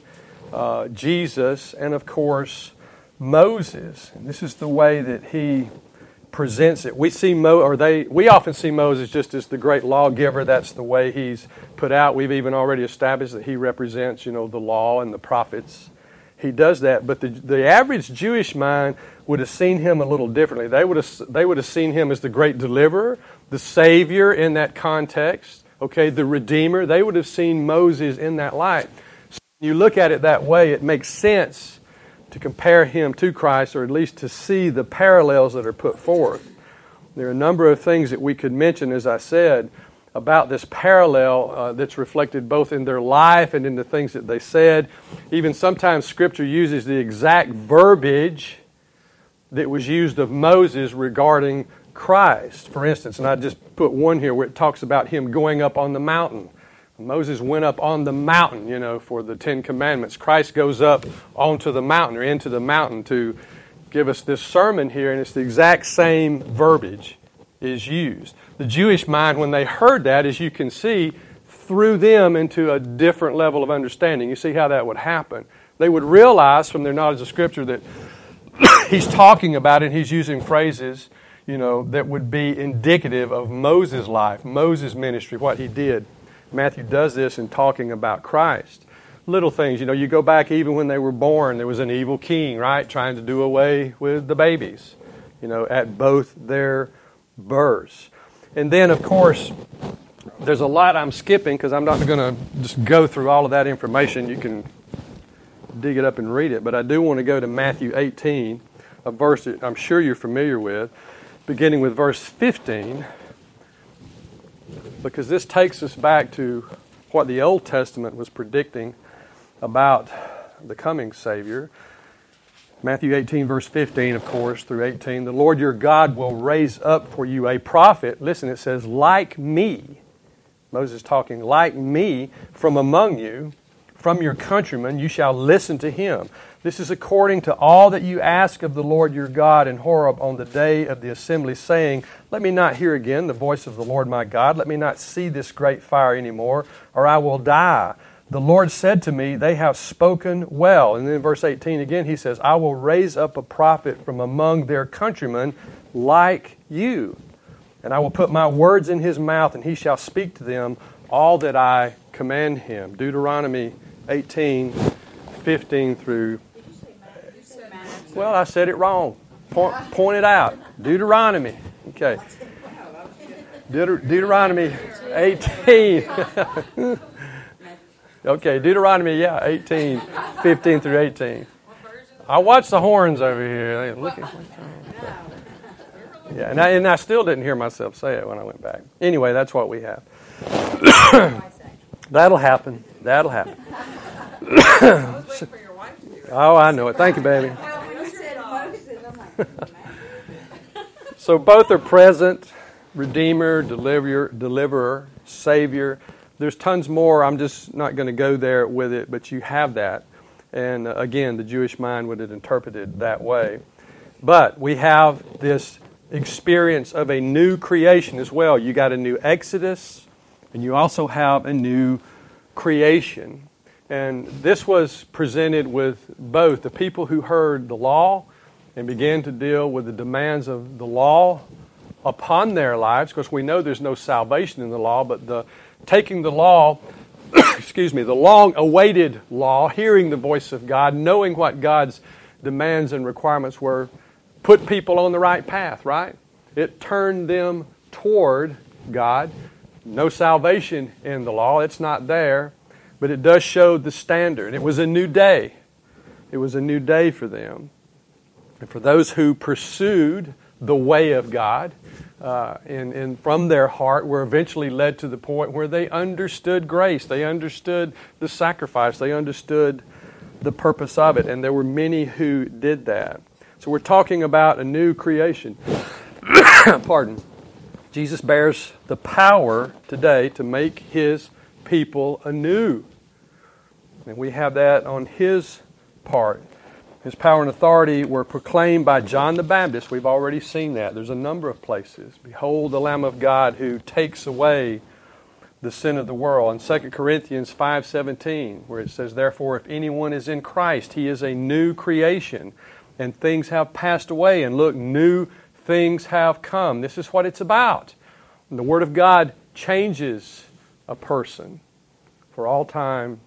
uh, 0.52 0.88
Jesus 0.88 1.74
and, 1.74 1.94
of 1.94 2.06
course, 2.06 2.72
Moses. 3.20 4.12
And 4.16 4.28
this 4.28 4.42
is 4.42 4.56
the 4.56 4.68
way 4.68 5.02
that 5.02 5.26
he 5.26 5.70
presents 6.32 6.86
it. 6.86 6.96
We 6.96 7.10
see 7.10 7.34
Mo, 7.34 7.60
or 7.60 7.78
they, 7.78 8.04
we 8.04 8.28
often 8.28 8.54
see 8.54 8.72
Moses 8.72 9.10
just 9.10 9.34
as 9.34 9.48
the 9.48 9.58
great 9.58 9.84
lawgiver. 9.84 10.44
That's 10.46 10.72
the 10.72 10.84
way 10.84 11.12
he's 11.12 11.48
put 11.76 11.92
out. 11.92 12.16
We've 12.16 12.32
even 12.32 12.54
already 12.54 12.84
established 12.84 13.34
that 13.34 13.44
he 13.44 13.56
represents, 13.56 14.26
you 14.26 14.32
know, 14.32 14.48
the 14.48 14.60
law 14.60 15.02
and 15.02 15.14
the 15.14 15.20
prophets. 15.20 15.90
He 16.38 16.52
does 16.52 16.80
that, 16.80 17.06
but 17.06 17.20
the, 17.20 17.28
the 17.28 17.68
average 17.68 18.12
Jewish 18.12 18.56
mind 18.56 18.96
would 19.28 19.40
have 19.40 19.50
seen 19.50 19.78
him 19.78 20.02
a 20.02 20.06
little 20.06 20.28
differently. 20.28 20.68
They 20.68 20.84
would 20.84 20.98
have 20.98 21.22
they 21.30 21.46
would 21.46 21.58
have 21.58 21.68
seen 21.68 21.92
him 21.92 22.12
as 22.12 22.22
the 22.22 22.30
great 22.30 22.58
deliverer, 22.58 23.20
the 23.52 23.60
savior 23.60 24.34
in 24.34 24.56
that 24.56 24.74
context. 24.74 25.61
Okay, 25.82 26.12
the 26.12 26.26
redeemer. 26.26 26.86
They 26.86 27.02
would 27.02 27.16
have 27.16 27.26
seen 27.26 27.66
Moses 27.66 28.20
in 28.20 28.36
that 28.36 28.56
light. 28.56 28.88
So 29.32 29.40
you 29.62 29.74
look 29.74 29.98
at 29.98 30.12
it 30.12 30.22
that 30.22 30.44
way, 30.44 30.74
it 30.74 30.84
makes 30.84 31.10
sense 31.10 31.80
to 32.30 32.38
compare 32.38 32.86
him 32.86 33.16
to 33.16 33.34
Christ, 33.34 33.76
or 33.76 33.84
at 33.84 33.90
least 33.90 34.18
to 34.18 34.30
see 34.30 34.70
the 34.70 34.84
parallels 34.84 35.54
that 35.54 35.66
are 35.66 35.74
put 35.74 35.98
forth. 35.98 36.52
There 37.16 37.28
are 37.28 37.32
a 37.32 37.34
number 37.34 37.70
of 37.70 37.82
things 37.82 38.12
that 38.12 38.22
we 38.22 38.36
could 38.36 38.52
mention, 38.52 38.92
as 38.92 39.08
I 39.08 39.18
said, 39.18 39.72
about 40.14 40.50
this 40.50 40.66
parallel 40.70 41.52
uh, 41.52 41.74
that's 41.74 41.98
reflected 41.98 42.48
both 42.48 42.72
in 42.72 42.86
their 42.86 43.02
life 43.02 43.54
and 43.54 43.66
in 43.66 43.76
the 43.76 43.84
things 43.84 44.14
that 44.14 44.28
they 44.28 44.40
said. 44.40 44.88
Even 45.32 45.54
sometimes 45.54 46.06
Scripture 46.06 46.46
uses 46.46 46.86
the 46.86 46.98
exact 46.98 47.50
verbiage 47.50 48.58
that 49.52 49.70
was 49.70 49.88
used 49.88 50.20
of 50.20 50.30
Moses 50.30 50.94
regarding 50.94 51.68
Christ. 51.94 52.70
For 52.70 52.86
instance, 52.86 53.20
and 53.20 53.28
I 53.28 53.36
just 53.36 53.58
put 53.76 53.92
one 53.92 54.20
here 54.20 54.34
where 54.34 54.48
it 54.48 54.56
talks 54.56 54.84
about 54.84 55.10
him 55.10 55.32
going 55.32 55.62
up 55.62 55.78
on 55.78 55.94
the 55.94 56.00
mountain. 56.00 56.50
Moses 56.98 57.42
went 57.42 57.66
up 57.66 57.82
on 57.82 58.04
the 58.04 58.14
mountain, 58.14 58.68
you 58.68 58.80
know, 58.80 59.00
for 59.00 59.24
the 59.24 59.36
Ten 59.36 59.64
Commandments. 59.64 60.18
Christ 60.18 60.54
goes 60.54 60.82
up 60.82 61.06
onto 61.36 61.72
the 61.72 61.82
mountain 61.82 62.18
or 62.18 62.24
into 62.24 62.50
the 62.50 62.60
mountain 62.60 63.04
to 63.06 63.38
give 63.90 64.08
us 64.08 64.22
this 64.22 64.42
sermon 64.42 64.90
here, 64.90 65.12
and 65.12 65.20
it's 65.20 65.32
the 65.32 65.42
exact 65.42 65.86
same 65.86 66.42
verbiage 66.44 67.18
is 67.60 67.88
used. 67.88 68.36
The 68.58 68.66
Jewish 68.66 69.08
mind, 69.08 69.40
when 69.40 69.52
they 69.52 69.66
heard 69.66 70.04
that, 70.06 70.26
as 70.26 70.40
you 70.40 70.52
can 70.52 70.70
see, 70.70 71.14
threw 71.48 71.98
them 71.98 72.36
into 72.36 72.72
a 72.72 72.80
different 72.80 73.36
level 73.36 73.64
of 73.64 73.72
understanding. 73.72 74.30
You 74.30 74.36
see 74.36 74.54
how 74.54 74.68
that 74.70 74.86
would 74.86 74.98
happen. 74.98 75.46
They 75.78 75.90
would 75.90 76.04
realize 76.04 76.70
from 76.70 76.84
their 76.84 76.94
knowledge 76.94 77.22
of 77.22 77.28
Scripture 77.28 77.66
that 77.66 77.82
he's 78.90 79.08
talking 79.08 79.56
about 79.56 79.84
and 79.84 79.94
he's 79.94 80.12
using 80.12 80.42
phrases, 80.42 81.10
you 81.48 81.58
know, 81.58 81.84
that 81.84 82.08
would 82.08 82.30
be 82.30 82.58
indicative 82.58 83.32
of 83.32 83.50
Moses' 83.50 84.08
life, 84.08 84.46
Moses' 84.46 84.96
ministry, 84.96 85.38
what 85.38 85.58
he 85.58 85.68
did. 85.68 86.06
Matthew 86.52 86.84
does 86.84 87.16
this 87.16 87.40
in 87.40 87.50
talking 87.50 87.92
about 87.92 88.24
Christ. 88.24 88.86
Little 89.26 89.52
things, 89.52 89.80
you 89.80 89.86
know, 89.86 89.94
you 89.94 90.08
go 90.08 90.22
back 90.22 90.52
even 90.52 90.76
when 90.76 90.88
they 90.88 90.98
were 90.98 91.12
born, 91.12 91.58
there 91.58 91.68
was 91.68 91.80
an 91.80 91.92
evil 91.92 92.18
king, 92.18 92.58
right, 92.58 92.88
trying 92.88 93.16
to 93.16 93.22
do 93.22 93.42
away 93.42 93.94
with 94.00 94.28
the 94.28 94.36
babies, 94.36 94.96
you 95.42 95.48
know, 95.48 95.66
at 95.68 95.98
both 95.98 96.34
their 96.36 96.90
births. 97.38 98.10
And 98.56 98.72
then, 98.72 98.92
of 98.92 99.02
course, 99.02 99.52
there's 100.40 100.60
a 100.60 100.68
lot 100.68 100.96
I'm 100.96 101.12
skipping 101.12 101.56
because 101.56 101.72
I'm 101.72 101.86
not 101.86 102.06
going 102.06 102.36
to 102.36 102.42
just 102.62 102.84
go 102.84 103.08
through 103.08 103.30
all 103.30 103.46
of 103.46 103.52
that 103.52 103.68
information. 103.68 104.28
You 104.28 104.38
can 104.38 104.64
dig 105.80 105.98
it 105.98 106.04
up 106.04 106.20
and 106.20 106.34
read 106.34 106.52
it, 106.52 106.64
but 106.64 106.76
I 106.76 106.82
do 106.82 107.02
want 107.02 107.20
to 107.20 107.24
go 107.24 107.40
to 107.40 107.48
Matthew 107.48 107.94
18, 107.96 108.60
a 109.06 109.12
verse 109.12 109.46
that 109.46 109.64
I'm 109.64 109.76
sure 109.76 110.02
you're 110.02 110.16
familiar 110.16 110.60
with, 110.60 110.92
beginning 111.52 111.82
with 111.82 111.94
verse 111.94 112.24
15, 112.24 113.04
because 115.04 115.28
this 115.28 115.44
takes 115.44 115.84
us 115.84 115.98
back 115.98 116.32
to 116.32 116.62
what 117.12 117.28
the 117.28 117.42
Old 117.42 117.66
Testament 117.66 118.16
was 118.16 118.30
predicting 118.30 118.96
about 119.62 120.08
the 120.66 120.76
coming 120.76 121.12
Savior. 121.12 121.70
Matthew 122.82 123.14
18, 123.14 123.48
verse 123.48 123.68
15, 123.68 124.16
of 124.16 124.24
course, 124.24 124.64
through 124.64 124.86
18. 124.86 125.26
The 125.26 125.34
Lord 125.34 125.60
your 125.60 125.74
God 125.74 126.16
will 126.16 126.38
raise 126.38 126.80
up 126.84 127.14
for 127.14 127.26
you 127.26 127.50
a 127.50 127.60
prophet. 127.60 128.22
Listen, 128.22 128.48
it 128.48 128.56
says, 128.56 128.86
like 128.86 129.38
me. 129.38 130.00
Moses 130.72 131.02
talking, 131.02 131.42
like 131.42 131.76
me 131.76 132.30
from 132.54 132.78
among 132.78 133.20
you, 133.20 133.52
from 134.02 134.22
your 134.22 134.34
countrymen, 134.34 134.98
you 134.98 135.08
shall 135.08 135.34
listen 135.34 135.78
to 135.78 135.92
him. 135.92 136.28
This 136.64 136.80
is 136.80 136.90
according 136.90 137.42
to 137.42 137.56
all 137.56 137.92
that 137.92 138.02
you 138.02 138.20
ask 138.20 138.64
of 138.64 138.74
the 138.74 138.84
Lord 138.84 139.14
your 139.14 139.28
God 139.28 139.68
in 139.68 139.78
Horeb 139.78 140.20
on 140.20 140.38
the 140.38 140.46
day 140.46 140.86
of 140.86 141.02
the 141.02 141.10
assembly, 141.10 141.56
saying, 141.56 142.04
Let 142.32 142.42
me 142.42 142.52
not 142.52 142.78
hear 142.78 142.96
again 142.96 143.28
the 143.28 143.34
voice 143.34 143.68
of 143.68 143.76
the 143.76 143.84
Lord 143.84 144.08
my 144.08 144.26
God. 144.26 144.58
Let 144.58 144.68
me 144.68 144.76
not 144.76 145.00
see 145.00 145.30
this 145.30 145.52
great 145.52 145.84
fire 145.84 146.16
anymore, 146.16 146.66
or 146.94 147.06
I 147.06 147.20
will 147.20 147.38
die. 147.38 147.94
The 148.30 148.42
Lord 148.42 148.72
said 148.72 149.04
to 149.04 149.12
me, 149.12 149.36
They 149.36 149.56
have 149.56 149.78
spoken 149.78 150.46
well. 150.50 150.96
And 150.96 151.08
then 151.08 151.16
in 151.16 151.22
verse 151.22 151.44
18 151.44 151.80
again, 151.80 152.06
he 152.06 152.16
says, 152.16 152.40
I 152.40 152.56
will 152.56 152.76
raise 152.76 153.18
up 153.18 153.38
a 153.38 153.44
prophet 153.44 154.04
from 154.04 154.20
among 154.20 154.66
their 154.66 154.86
countrymen 154.86 155.54
like 155.94 156.58
you. 156.70 157.18
And 157.84 157.94
I 157.94 158.00
will 158.00 158.12
put 158.12 158.32
my 158.32 158.48
words 158.48 158.90
in 158.90 159.00
his 159.00 159.20
mouth, 159.20 159.54
and 159.54 159.64
he 159.64 159.76
shall 159.76 159.98
speak 159.98 160.36
to 160.36 160.44
them 160.44 160.78
all 161.10 161.38
that 161.40 161.56
I 161.56 161.96
command 162.12 162.60
him. 162.60 162.96
Deuteronomy 162.96 163.74
18, 164.12 164.74
15 165.44 165.96
through. 165.96 166.40
Well, 168.14 168.34
I 168.34 168.44
said 168.44 168.68
it 168.68 168.76
wrong. 168.76 169.16
Point, 169.52 169.76
point 169.92 170.18
it 170.18 170.24
out. 170.26 170.58
Deuteronomy. 170.82 171.56
Okay. 171.90 172.18
Deut- 173.72 174.08
Deuteronomy 174.08 174.74
18. 175.14 176.10
Okay, 178.24 178.60
Deuteronomy, 178.60 179.20
yeah, 179.20 179.44
18, 179.44 180.00
15 180.44 180.80
through 180.80 181.00
18. 181.00 181.48
I 182.30 182.38
watched 182.38 182.70
the 182.70 182.80
horns 182.80 183.20
over 183.20 183.42
here. 183.42 183.96
Look 183.98 184.16
at, 184.20 184.32
yeah, 186.36 186.52
and 186.52 186.62
I, 186.62 186.70
and 186.70 186.88
I 186.88 186.98
still 186.98 187.24
didn't 187.24 187.44
hear 187.44 187.56
myself 187.56 187.96
say 187.96 188.14
it 188.18 188.28
when 188.28 188.38
I 188.38 188.44
went 188.44 188.62
back. 188.62 188.82
Anyway, 189.02 189.34
that's 189.34 189.56
what 189.56 189.70
we 189.70 189.82
have. 189.82 190.04
That'll 192.12 192.38
happen. 192.38 192.84
That'll 193.02 193.32
happen. 193.32 193.56
Oh, 196.32 196.56
I 196.58 196.72
know 196.72 196.88
it. 196.90 196.98
Thank 196.98 197.18
you, 197.18 197.22
baby. 197.22 197.56
so 201.18 201.38
both 201.38 201.72
are 201.72 201.80
present, 201.80 202.52
Redeemer, 202.96 203.62
Deliverer, 203.62 204.30
Deliverer, 204.38 205.08
Savior 205.26 206.00
there's 206.42 206.56
tons 206.56 206.90
more. 206.90 207.24
I'm 207.24 207.38
just 207.38 207.74
not 207.76 207.96
going 207.96 208.08
to 208.08 208.14
go 208.14 208.36
there 208.36 208.66
with 208.66 208.92
it, 208.92 209.12
but 209.12 209.32
you 209.32 209.42
have 209.42 209.76
that. 209.76 210.06
And 210.52 210.88
uh, 210.88 210.96
again, 210.96 211.38
the 211.38 211.44
Jewish 211.44 211.78
mind 211.78 212.08
would 212.08 212.20
have 212.20 212.32
interpreted 212.32 213.00
that 213.00 213.22
way. 213.22 213.60
But 214.24 214.60
we 214.60 214.78
have 214.78 215.40
this 215.40 215.78
experience 216.10 216.94
of 216.94 217.12
a 217.12 217.22
new 217.22 217.58
creation 217.58 218.18
as 218.18 218.32
well. 218.32 218.58
You 218.58 218.74
got 218.74 218.92
a 218.92 218.98
new 218.98 219.20
Exodus, 219.22 220.08
and 220.52 220.64
you 220.64 220.76
also 220.76 221.06
have 221.06 221.46
a 221.46 221.54
new 221.54 222.00
creation. 222.56 223.48
And 223.92 224.26
this 224.26 224.66
was 224.66 225.04
presented 225.12 225.68
with 225.68 226.16
both 226.18 226.62
the 226.62 226.70
people 226.70 227.08
who 227.08 227.20
heard 227.20 227.68
the 227.68 227.76
law 227.76 228.24
and 228.74 228.88
began 228.88 229.22
to 229.24 229.34
deal 229.34 229.70
with 229.70 229.86
the 229.86 229.92
demands 229.92 230.48
of 230.48 230.78
the 230.78 230.86
law 230.86 231.42
upon 232.06 232.54
their 232.54 232.78
lives. 232.78 233.12
Because 233.12 233.34
we 233.34 233.44
know 233.44 233.62
there's 233.62 233.82
no 233.82 233.94
salvation 233.94 234.64
in 234.64 234.70
the 234.70 234.80
law, 234.80 235.04
but 235.04 235.28
the 235.28 235.44
taking 235.86 236.22
the 236.22 236.32
law, 236.32 236.80
excuse 237.58 237.94
me, 237.94 238.02
the 238.02 238.16
long 238.16 238.54
awaited 238.56 239.20
law, 239.30 239.68
hearing 239.68 240.10
the 240.10 240.16
voice 240.16 240.54
of 240.54 240.66
God, 240.66 240.96
knowing 240.96 241.36
what 241.36 241.60
God's 241.60 242.00
demands 242.42 242.94
and 242.94 243.06
requirements 243.06 243.60
were, 243.60 243.90
put 244.42 244.66
people 244.68 245.00
on 245.00 245.12
the 245.12 245.20
right 245.20 245.46
path, 245.46 245.84
right? 245.84 246.16
It 246.56 246.80
turned 246.80 247.30
them 247.30 247.68
toward 247.92 248.56
God. 248.90 249.32
No 249.84 250.08
salvation 250.08 250.94
in 251.04 251.26
the 251.26 251.34
law, 251.34 251.60
it's 251.60 251.82
not 251.82 252.08
there, 252.08 252.54
but 253.02 253.10
it 253.10 253.24
does 253.24 253.42
show 253.42 253.80
the 253.80 253.92
standard. 253.92 254.54
It 254.54 254.62
was 254.62 254.78
a 254.78 254.86
new 254.86 255.08
day. 255.08 255.54
It 256.32 256.38
was 256.38 256.54
a 256.54 256.62
new 256.62 256.80
day 256.80 257.10
for 257.10 257.28
them. 257.28 257.72
And 258.60 258.70
for 258.70 258.80
those 258.80 259.10
who 259.10 259.34
pursued 259.34 260.36
the 260.62 260.76
way 260.76 261.14
of 261.14 261.32
God, 261.32 261.74
uh, 262.22 262.58
and, 262.68 262.94
and 262.94 263.20
from 263.20 263.48
their 263.48 263.68
heart 263.68 264.06
were 264.06 264.22
eventually 264.22 264.70
led 264.70 265.00
to 265.00 265.08
the 265.08 265.18
point 265.18 265.52
where 265.52 265.68
they 265.68 265.90
understood 265.90 266.68
grace, 266.68 267.04
they 267.04 267.26
understood 267.26 267.94
the 268.20 268.28
sacrifice, 268.28 269.00
they 269.00 269.12
understood 269.12 269.82
the 270.44 270.52
purpose 270.52 271.00
of 271.00 271.18
it, 271.18 271.26
and 271.26 271.44
there 271.44 271.52
were 271.52 271.64
many 271.64 272.06
who 272.06 272.46
did 272.46 272.86
that. 272.86 273.20
So 273.58 273.72
we're 273.72 273.80
talking 273.80 274.22
about 274.22 274.60
a 274.60 274.64
new 274.64 274.94
creation. 274.94 275.58
Pardon. 276.84 277.20
Jesus 277.92 278.22
bears 278.22 278.74
the 278.86 278.96
power 278.96 279.74
today 279.88 280.30
to 280.30 280.44
make 280.44 280.80
his 280.82 281.32
people 281.66 282.22
anew. 282.24 282.84
And 284.06 284.18
we 284.18 284.32
have 284.32 284.56
that 284.56 284.86
on 284.86 285.06
his 285.06 285.62
part. 286.04 286.42
His 287.04 287.16
power 287.16 287.42
and 287.42 287.50
authority 287.50 288.04
were 288.04 288.24
proclaimed 288.24 288.86
by 288.86 289.02
John 289.02 289.36
the 289.36 289.44
Baptist. 289.44 289.90
We've 289.90 290.06
already 290.06 290.40
seen 290.40 290.74
that. 290.76 290.94
There's 290.94 291.10
a 291.10 291.16
number 291.16 291.50
of 291.50 291.62
places. 291.62 292.20
Behold 292.24 292.72
the 292.72 292.80
Lamb 292.80 293.04
of 293.04 293.20
God 293.20 293.56
who 293.56 293.80
takes 293.80 294.28
away 294.28 294.82
the 295.62 295.72
sin 295.72 295.98
of 295.98 296.08
the 296.08 296.14
world. 296.14 296.54
In 296.54 296.60
2 296.60 296.92
Corinthians 296.92 297.52
5:17, 297.52 298.64
where 298.68 298.80
it 298.80 298.90
says, 298.90 299.16
"Therefore 299.16 299.56
if 299.56 299.68
anyone 299.68 300.14
is 300.14 300.28
in 300.28 300.42
Christ, 300.42 300.94
he 300.94 301.08
is 301.08 301.22
a 301.22 301.34
new 301.34 301.74
creation, 301.74 302.54
and 303.00 303.16
things 303.16 303.50
have 303.50 303.74
passed 303.74 304.12
away, 304.12 304.44
and 304.44 304.56
look, 304.56 304.76
new 304.76 305.28
things 305.66 306.08
have 306.08 306.42
come." 306.42 306.82
This 306.82 306.98
is 306.98 307.14
what 307.14 307.26
it's 307.26 307.42
about. 307.42 307.94
And 308.50 308.58
the 308.58 308.64
word 308.64 308.84
of 308.84 308.94
God 308.94 309.34
changes 309.54 310.46
a 310.88 310.96
person 310.96 311.62
for 312.32 312.48
all 312.48 312.66
time 312.66 313.20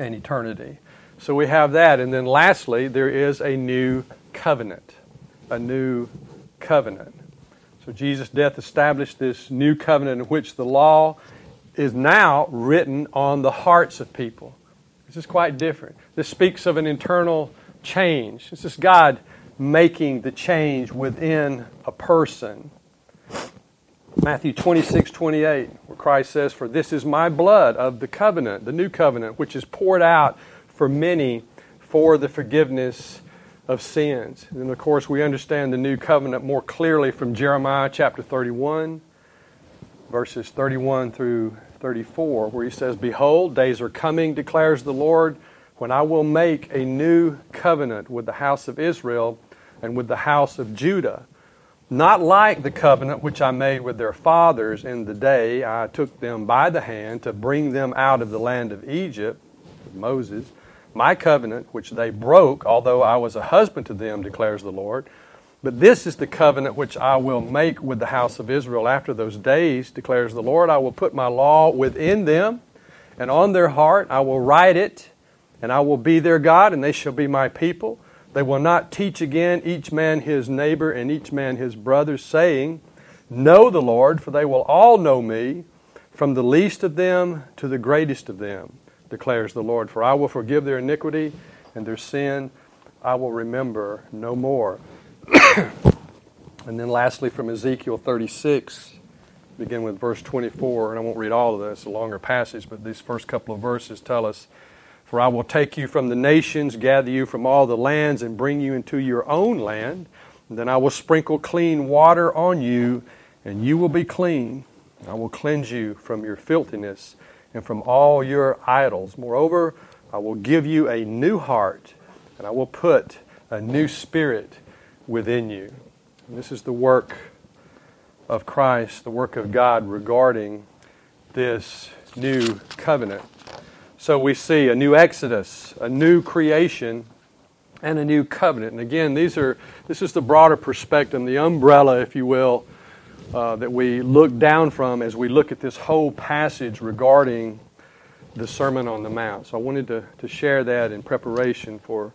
and 0.00 0.14
eternity. 0.14 0.78
So 1.18 1.34
we 1.34 1.46
have 1.46 1.72
that. 1.72 2.00
And 2.00 2.12
then 2.12 2.26
lastly, 2.26 2.88
there 2.88 3.08
is 3.08 3.40
a 3.40 3.56
new 3.56 4.04
covenant. 4.32 4.94
A 5.50 5.58
new 5.58 6.08
covenant. 6.58 7.14
So 7.84 7.92
Jesus' 7.92 8.28
death 8.28 8.58
established 8.58 9.18
this 9.18 9.50
new 9.50 9.74
covenant 9.74 10.22
in 10.22 10.28
which 10.28 10.56
the 10.56 10.64
law 10.64 11.18
is 11.76 11.94
now 11.94 12.46
written 12.50 13.06
on 13.12 13.42
the 13.42 13.50
hearts 13.50 14.00
of 14.00 14.12
people. 14.12 14.56
This 15.06 15.16
is 15.16 15.26
quite 15.26 15.58
different. 15.58 15.96
This 16.14 16.28
speaks 16.28 16.66
of 16.66 16.76
an 16.76 16.86
internal 16.86 17.52
change. 17.82 18.50
This 18.50 18.64
is 18.64 18.76
God 18.76 19.18
making 19.58 20.22
the 20.22 20.32
change 20.32 20.92
within 20.92 21.66
a 21.84 21.92
person. 21.92 22.70
Matthew 24.16 24.52
26, 24.52 25.10
28, 25.12 25.70
where 25.86 25.96
Christ 25.96 26.32
says, 26.32 26.52
For 26.52 26.66
this 26.66 26.92
is 26.92 27.04
my 27.04 27.28
blood 27.28 27.76
of 27.76 28.00
the 28.00 28.08
covenant, 28.08 28.64
the 28.64 28.72
new 28.72 28.88
covenant, 28.88 29.38
which 29.38 29.54
is 29.54 29.64
poured 29.64 30.02
out 30.02 30.38
for 30.66 30.88
many 30.88 31.44
for 31.78 32.18
the 32.18 32.28
forgiveness 32.28 33.22
of 33.68 33.80
sins. 33.80 34.46
And 34.50 34.68
of 34.68 34.78
course, 34.78 35.08
we 35.08 35.22
understand 35.22 35.72
the 35.72 35.78
new 35.78 35.96
covenant 35.96 36.44
more 36.44 36.60
clearly 36.60 37.12
from 37.12 37.34
Jeremiah 37.34 37.88
chapter 37.88 38.20
31, 38.20 39.00
verses 40.10 40.48
31 40.50 41.12
through 41.12 41.56
34, 41.78 42.50
where 42.50 42.64
he 42.64 42.70
says, 42.70 42.96
Behold, 42.96 43.54
days 43.54 43.80
are 43.80 43.88
coming, 43.88 44.34
declares 44.34 44.82
the 44.82 44.92
Lord, 44.92 45.36
when 45.76 45.92
I 45.92 46.02
will 46.02 46.24
make 46.24 46.68
a 46.74 46.84
new 46.84 47.38
covenant 47.52 48.10
with 48.10 48.26
the 48.26 48.32
house 48.32 48.66
of 48.66 48.78
Israel 48.78 49.38
and 49.80 49.96
with 49.96 50.08
the 50.08 50.16
house 50.16 50.58
of 50.58 50.74
Judah. 50.74 51.26
Not 51.90 52.22
like 52.22 52.62
the 52.62 52.70
covenant 52.70 53.22
which 53.22 53.42
I 53.42 53.50
made 53.50 53.80
with 53.80 53.98
their 53.98 54.12
fathers 54.12 54.84
in 54.84 55.04
the 55.04 55.14
day 55.14 55.64
I 55.64 55.88
took 55.92 56.20
them 56.20 56.46
by 56.46 56.70
the 56.70 56.80
hand 56.80 57.24
to 57.24 57.32
bring 57.32 57.72
them 57.72 57.92
out 57.96 58.22
of 58.22 58.30
the 58.30 58.38
land 58.38 58.70
of 58.70 58.88
Egypt, 58.88 59.42
Moses 59.92 60.46
my 60.94 61.14
covenant, 61.14 61.68
which 61.72 61.90
they 61.90 62.10
broke, 62.10 62.66
although 62.66 63.02
I 63.02 63.16
was 63.16 63.36
a 63.36 63.42
husband 63.42 63.86
to 63.86 63.94
them, 63.94 64.22
declares 64.22 64.62
the 64.62 64.72
Lord. 64.72 65.08
But 65.62 65.78
this 65.78 66.06
is 66.06 66.16
the 66.16 66.26
covenant 66.26 66.74
which 66.74 66.96
I 66.96 67.16
will 67.16 67.40
make 67.40 67.82
with 67.82 67.98
the 67.98 68.06
house 68.06 68.38
of 68.38 68.50
Israel 68.50 68.88
after 68.88 69.12
those 69.12 69.36
days, 69.36 69.90
declares 69.90 70.32
the 70.32 70.42
Lord. 70.42 70.70
I 70.70 70.78
will 70.78 70.92
put 70.92 71.14
my 71.14 71.26
law 71.26 71.70
within 71.70 72.24
them, 72.24 72.62
and 73.18 73.30
on 73.30 73.52
their 73.52 73.68
heart 73.68 74.08
I 74.10 74.20
will 74.20 74.40
write 74.40 74.76
it, 74.76 75.10
and 75.60 75.70
I 75.70 75.80
will 75.80 75.98
be 75.98 76.18
their 76.18 76.38
God, 76.38 76.72
and 76.72 76.82
they 76.82 76.92
shall 76.92 77.12
be 77.12 77.26
my 77.26 77.48
people. 77.48 78.00
They 78.32 78.42
will 78.42 78.60
not 78.60 78.92
teach 78.92 79.20
again 79.20 79.62
each 79.64 79.90
man 79.90 80.20
his 80.20 80.48
neighbor 80.48 80.92
and 80.92 81.10
each 81.10 81.32
man 81.32 81.56
his 81.56 81.74
brother, 81.74 82.16
saying, 82.16 82.80
Know 83.28 83.70
the 83.70 83.82
Lord, 83.82 84.22
for 84.22 84.30
they 84.30 84.44
will 84.44 84.62
all 84.62 84.98
know 84.98 85.20
me, 85.20 85.64
from 86.12 86.34
the 86.34 86.42
least 86.42 86.82
of 86.84 86.96
them 86.96 87.44
to 87.56 87.66
the 87.66 87.78
greatest 87.78 88.28
of 88.28 88.38
them 88.38 88.78
declares 89.10 89.52
the 89.52 89.62
Lord. 89.62 89.90
For 89.90 90.02
I 90.02 90.14
will 90.14 90.28
forgive 90.28 90.64
their 90.64 90.78
iniquity, 90.78 91.32
and 91.74 91.84
their 91.84 91.96
sin 91.96 92.50
I 93.02 93.16
will 93.16 93.32
remember 93.32 94.04
no 94.12 94.36
more. 94.36 94.78
and 95.56 96.78
then 96.78 96.88
lastly, 96.88 97.30
from 97.30 97.50
Ezekiel 97.50 97.98
36, 97.98 98.94
begin 99.58 99.82
with 99.82 99.98
verse 99.98 100.22
24, 100.22 100.90
and 100.90 100.98
I 100.98 101.02
won't 101.02 101.18
read 101.18 101.32
all 101.32 101.54
of 101.54 101.68
this, 101.68 101.84
a 101.84 101.90
longer 101.90 102.18
passage, 102.18 102.68
but 102.68 102.84
these 102.84 103.00
first 103.00 103.26
couple 103.26 103.54
of 103.54 103.60
verses 103.60 104.00
tell 104.00 104.24
us 104.24 104.46
For 105.10 105.20
I 105.20 105.26
will 105.26 105.42
take 105.42 105.76
you 105.76 105.88
from 105.88 106.08
the 106.08 106.14
nations, 106.14 106.76
gather 106.76 107.10
you 107.10 107.26
from 107.26 107.44
all 107.44 107.66
the 107.66 107.76
lands, 107.76 108.22
and 108.22 108.36
bring 108.36 108.60
you 108.60 108.74
into 108.74 108.96
your 108.96 109.28
own 109.28 109.58
land. 109.58 110.06
And 110.48 110.56
then 110.56 110.68
I 110.68 110.76
will 110.76 110.90
sprinkle 110.90 111.40
clean 111.40 111.88
water 111.88 112.32
on 112.32 112.62
you, 112.62 113.02
and 113.44 113.64
you 113.64 113.76
will 113.76 113.88
be 113.88 114.04
clean. 114.04 114.64
I 115.08 115.14
will 115.14 115.28
cleanse 115.28 115.72
you 115.72 115.94
from 115.94 116.24
your 116.24 116.36
filthiness 116.36 117.16
and 117.52 117.64
from 117.64 117.82
all 117.82 118.22
your 118.22 118.60
idols. 118.68 119.18
Moreover, 119.18 119.74
I 120.12 120.18
will 120.18 120.36
give 120.36 120.64
you 120.64 120.88
a 120.88 121.04
new 121.04 121.40
heart, 121.40 121.94
and 122.38 122.46
I 122.46 122.50
will 122.50 122.66
put 122.66 123.18
a 123.50 123.60
new 123.60 123.88
spirit 123.88 124.58
within 125.08 125.50
you. 125.50 125.74
And 126.28 126.38
this 126.38 126.52
is 126.52 126.62
the 126.62 126.72
work 126.72 127.16
of 128.28 128.46
Christ, 128.46 129.02
the 129.02 129.10
work 129.10 129.34
of 129.34 129.50
God 129.50 129.88
regarding 129.88 130.66
this 131.32 131.90
new 132.14 132.60
covenant. 132.76 133.24
So 134.00 134.18
we 134.18 134.32
see 134.32 134.70
a 134.70 134.74
new 134.74 134.96
exodus, 134.96 135.74
a 135.78 135.86
new 135.86 136.22
creation, 136.22 137.04
and 137.82 137.98
a 137.98 138.04
new 138.04 138.24
covenant. 138.24 138.72
And 138.72 138.80
again, 138.80 139.12
these 139.12 139.36
are 139.36 139.58
this 139.88 140.00
is 140.00 140.14
the 140.14 140.22
broader 140.22 140.56
perspective, 140.56 141.22
the 141.26 141.36
umbrella, 141.36 142.00
if 142.00 142.16
you 142.16 142.24
will, 142.24 142.64
uh, 143.34 143.56
that 143.56 143.70
we 143.70 144.00
look 144.00 144.38
down 144.38 144.70
from 144.70 145.02
as 145.02 145.14
we 145.14 145.28
look 145.28 145.52
at 145.52 145.60
this 145.60 145.76
whole 145.76 146.12
passage 146.12 146.80
regarding 146.80 147.60
the 148.36 148.46
Sermon 148.46 148.88
on 148.88 149.02
the 149.02 149.10
Mount. 149.10 149.48
So 149.48 149.58
I 149.58 149.60
wanted 149.60 149.86
to, 149.88 150.02
to 150.16 150.26
share 150.26 150.64
that 150.64 150.92
in 150.92 151.02
preparation 151.02 151.78
for 151.78 152.14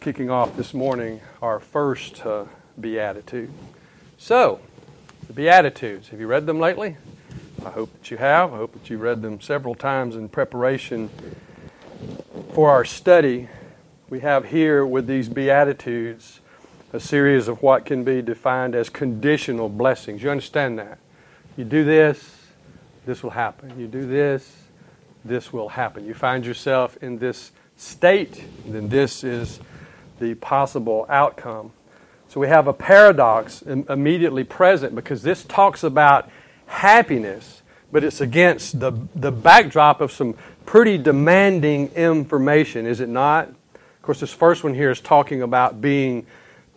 kicking 0.00 0.30
off 0.30 0.56
this 0.56 0.72
morning 0.72 1.20
our 1.42 1.60
first 1.60 2.24
uh, 2.24 2.46
Beatitude. 2.80 3.50
So, 4.16 4.58
the 5.26 5.34
Beatitudes, 5.34 6.08
have 6.08 6.18
you 6.18 6.28
read 6.28 6.46
them 6.46 6.58
lately? 6.58 6.96
I 7.66 7.70
hope 7.70 7.92
that 7.94 8.12
you 8.12 8.16
have. 8.18 8.54
I 8.54 8.58
hope 8.58 8.74
that 8.74 8.88
you 8.88 8.96
read 8.96 9.22
them 9.22 9.40
several 9.40 9.74
times 9.74 10.14
in 10.14 10.28
preparation 10.28 11.10
for 12.52 12.70
our 12.70 12.84
study. 12.84 13.48
We 14.08 14.20
have 14.20 14.44
here 14.44 14.86
with 14.86 15.08
these 15.08 15.28
Beatitudes 15.28 16.38
a 16.92 17.00
series 17.00 17.48
of 17.48 17.62
what 17.62 17.84
can 17.84 18.04
be 18.04 18.22
defined 18.22 18.76
as 18.76 18.88
conditional 18.88 19.68
blessings. 19.68 20.22
You 20.22 20.30
understand 20.30 20.78
that? 20.78 21.00
You 21.56 21.64
do 21.64 21.84
this, 21.84 22.36
this 23.04 23.24
will 23.24 23.30
happen. 23.30 23.80
You 23.80 23.88
do 23.88 24.06
this, 24.06 24.48
this 25.24 25.52
will 25.52 25.70
happen. 25.70 26.06
You 26.06 26.14
find 26.14 26.46
yourself 26.46 26.96
in 27.02 27.18
this 27.18 27.50
state, 27.76 28.44
then 28.64 28.88
this 28.88 29.24
is 29.24 29.58
the 30.20 30.34
possible 30.36 31.04
outcome. 31.08 31.72
So 32.28 32.38
we 32.38 32.46
have 32.46 32.68
a 32.68 32.72
paradox 32.72 33.62
immediately 33.62 34.44
present 34.44 34.94
because 34.94 35.24
this 35.24 35.42
talks 35.42 35.82
about 35.82 36.30
happiness, 36.66 37.62
but 37.92 38.04
it's 38.04 38.20
against 38.20 38.80
the, 38.80 38.92
the 39.14 39.32
backdrop 39.32 40.00
of 40.00 40.12
some 40.12 40.34
pretty 40.64 40.98
demanding 40.98 41.88
information, 41.92 42.86
is 42.86 43.00
it 43.00 43.08
not? 43.08 43.48
Of 43.48 44.02
course, 44.02 44.20
this 44.20 44.32
first 44.32 44.64
one 44.64 44.74
here 44.74 44.90
is 44.90 45.00
talking 45.00 45.42
about 45.42 45.80
being 45.80 46.26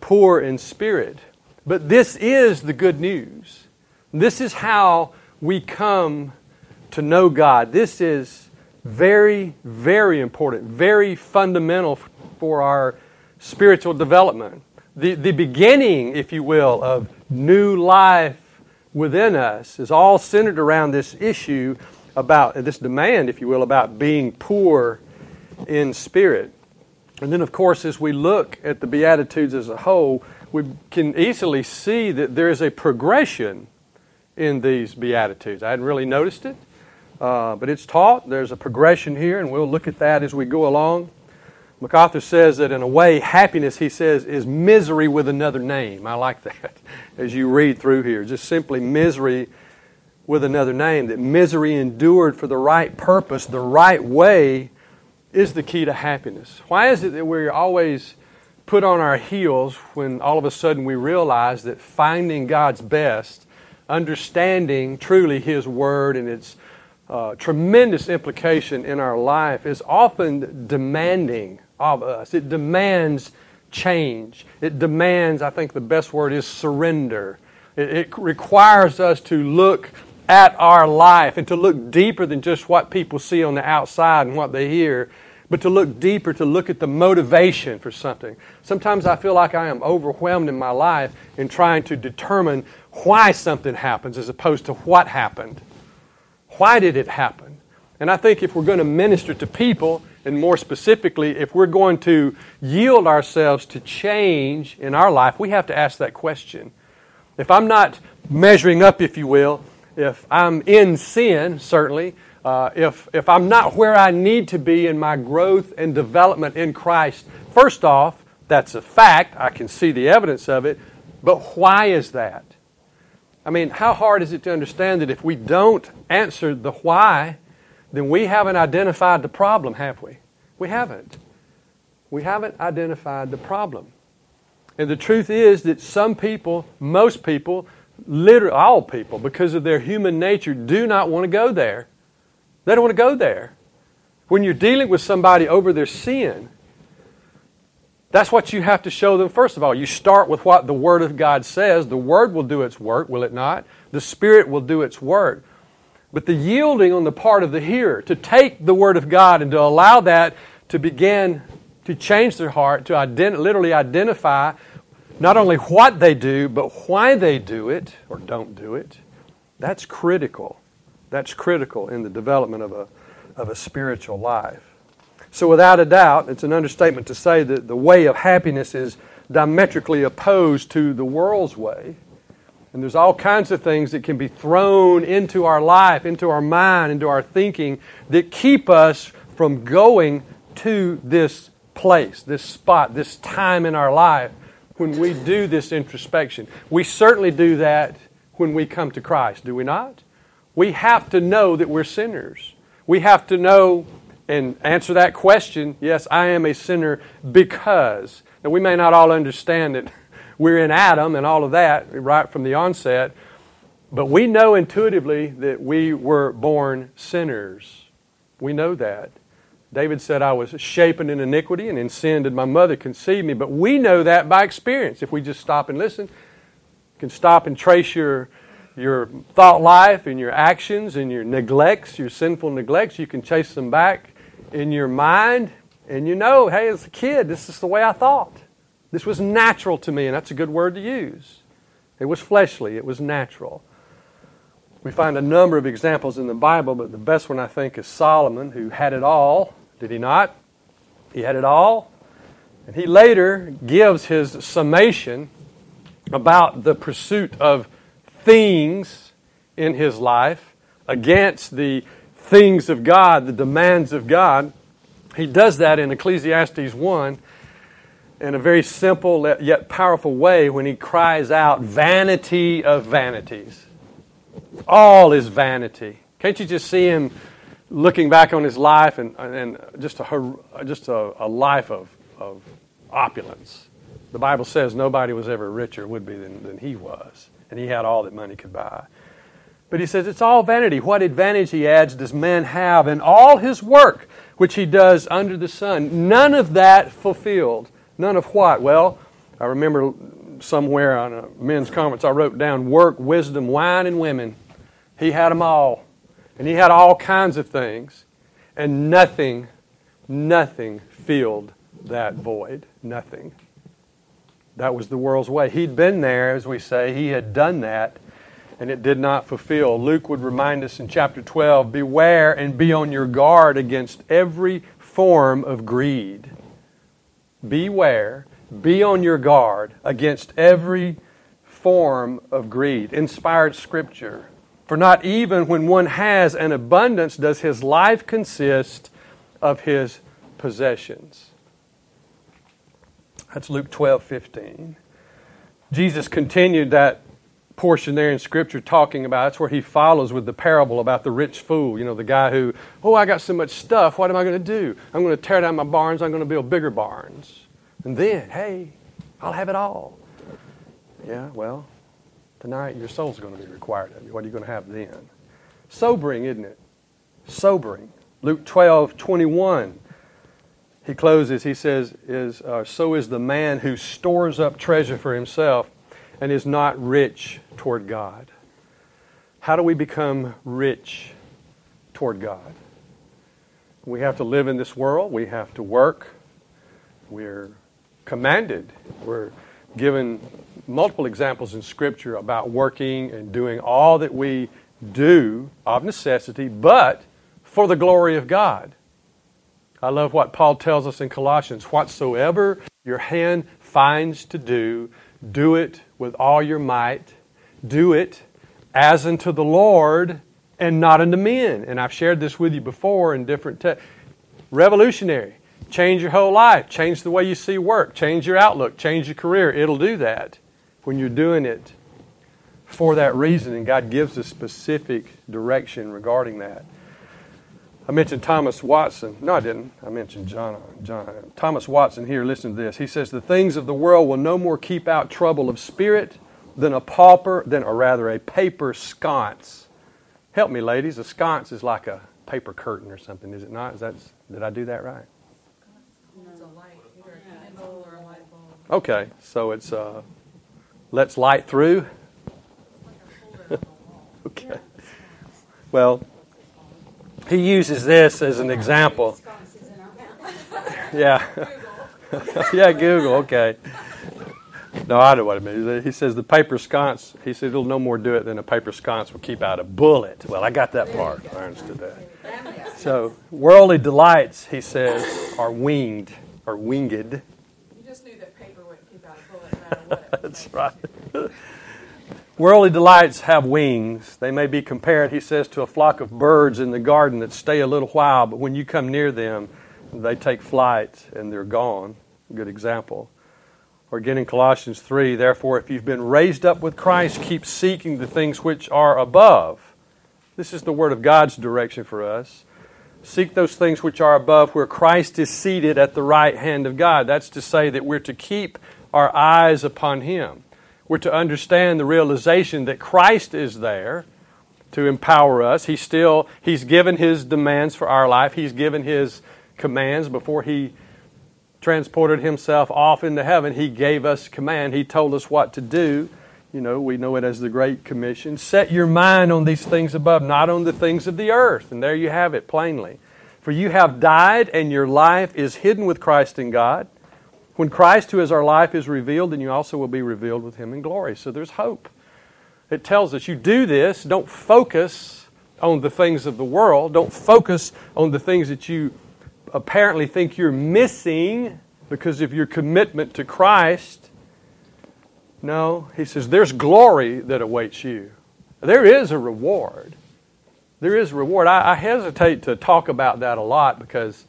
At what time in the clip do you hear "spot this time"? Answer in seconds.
192.43-193.65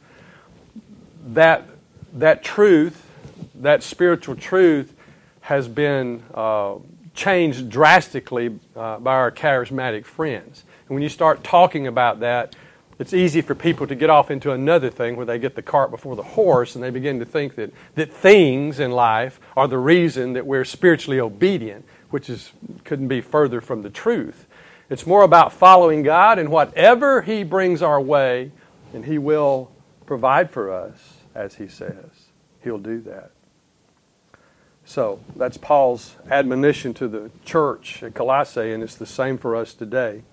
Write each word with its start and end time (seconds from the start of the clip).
that, 1.27 1.65
that 2.13 2.43
truth, 2.43 3.05
that 3.55 3.83
spiritual 3.83 4.35
truth, 4.35 4.93
has 5.41 5.67
been 5.67 6.23
uh, 6.33 6.75
changed 7.13 7.69
drastically 7.69 8.57
uh, 8.75 8.99
by 8.99 9.13
our 9.13 9.31
charismatic 9.31 10.05
friends. 10.05 10.63
And 10.87 10.95
when 10.95 11.03
you 11.03 11.09
start 11.09 11.43
talking 11.43 11.87
about 11.87 12.21
that, 12.21 12.55
it's 12.99 13.13
easy 13.13 13.41
for 13.41 13.55
people 13.55 13.87
to 13.87 13.95
get 13.95 14.09
off 14.09 14.29
into 14.29 14.51
another 14.51 14.89
thing 14.89 15.15
where 15.15 15.25
they 15.25 15.39
get 15.39 15.55
the 15.55 15.61
cart 15.61 15.91
before 15.91 16.15
the 16.15 16.23
horse 16.23 16.75
and 16.75 16.83
they 16.83 16.89
begin 16.89 17.19
to 17.19 17.25
think 17.25 17.55
that, 17.55 17.73
that 17.95 18.13
things 18.13 18.79
in 18.79 18.91
life 18.91 19.39
are 19.57 19.67
the 19.67 19.77
reason 19.77 20.33
that 20.33 20.45
we're 20.45 20.65
spiritually 20.65 21.19
obedient, 21.19 21.85
which 22.09 22.29
is, 22.29 22.51
couldn't 22.83 23.07
be 23.07 23.21
further 23.21 23.61
from 23.61 23.81
the 23.81 23.89
truth. 23.89 24.45
It's 24.89 25.07
more 25.07 25.23
about 25.23 25.53
following 25.53 26.03
God 26.03 26.37
and 26.37 26.49
whatever 26.49 27.21
He 27.21 27.43
brings 27.43 27.81
our 27.81 27.99
way, 27.99 28.51
and 28.93 29.05
He 29.05 29.17
will 29.17 29.71
provide 30.05 30.51
for 30.51 30.71
us, 30.71 31.21
as 31.33 31.55
He 31.55 31.67
says. 31.67 32.27
He'll 32.63 32.77
do 32.77 33.01
that. 33.01 33.31
So 34.83 35.21
that's 35.35 35.57
Paul's 35.57 36.17
admonition 36.29 36.93
to 36.95 37.07
the 37.07 37.31
church 37.45 38.03
at 38.03 38.13
Colossae, 38.13 38.73
and 38.73 38.83
it's 38.83 38.95
the 38.95 39.05
same 39.05 39.37
for 39.37 39.55
us 39.55 39.73
today 39.73 40.23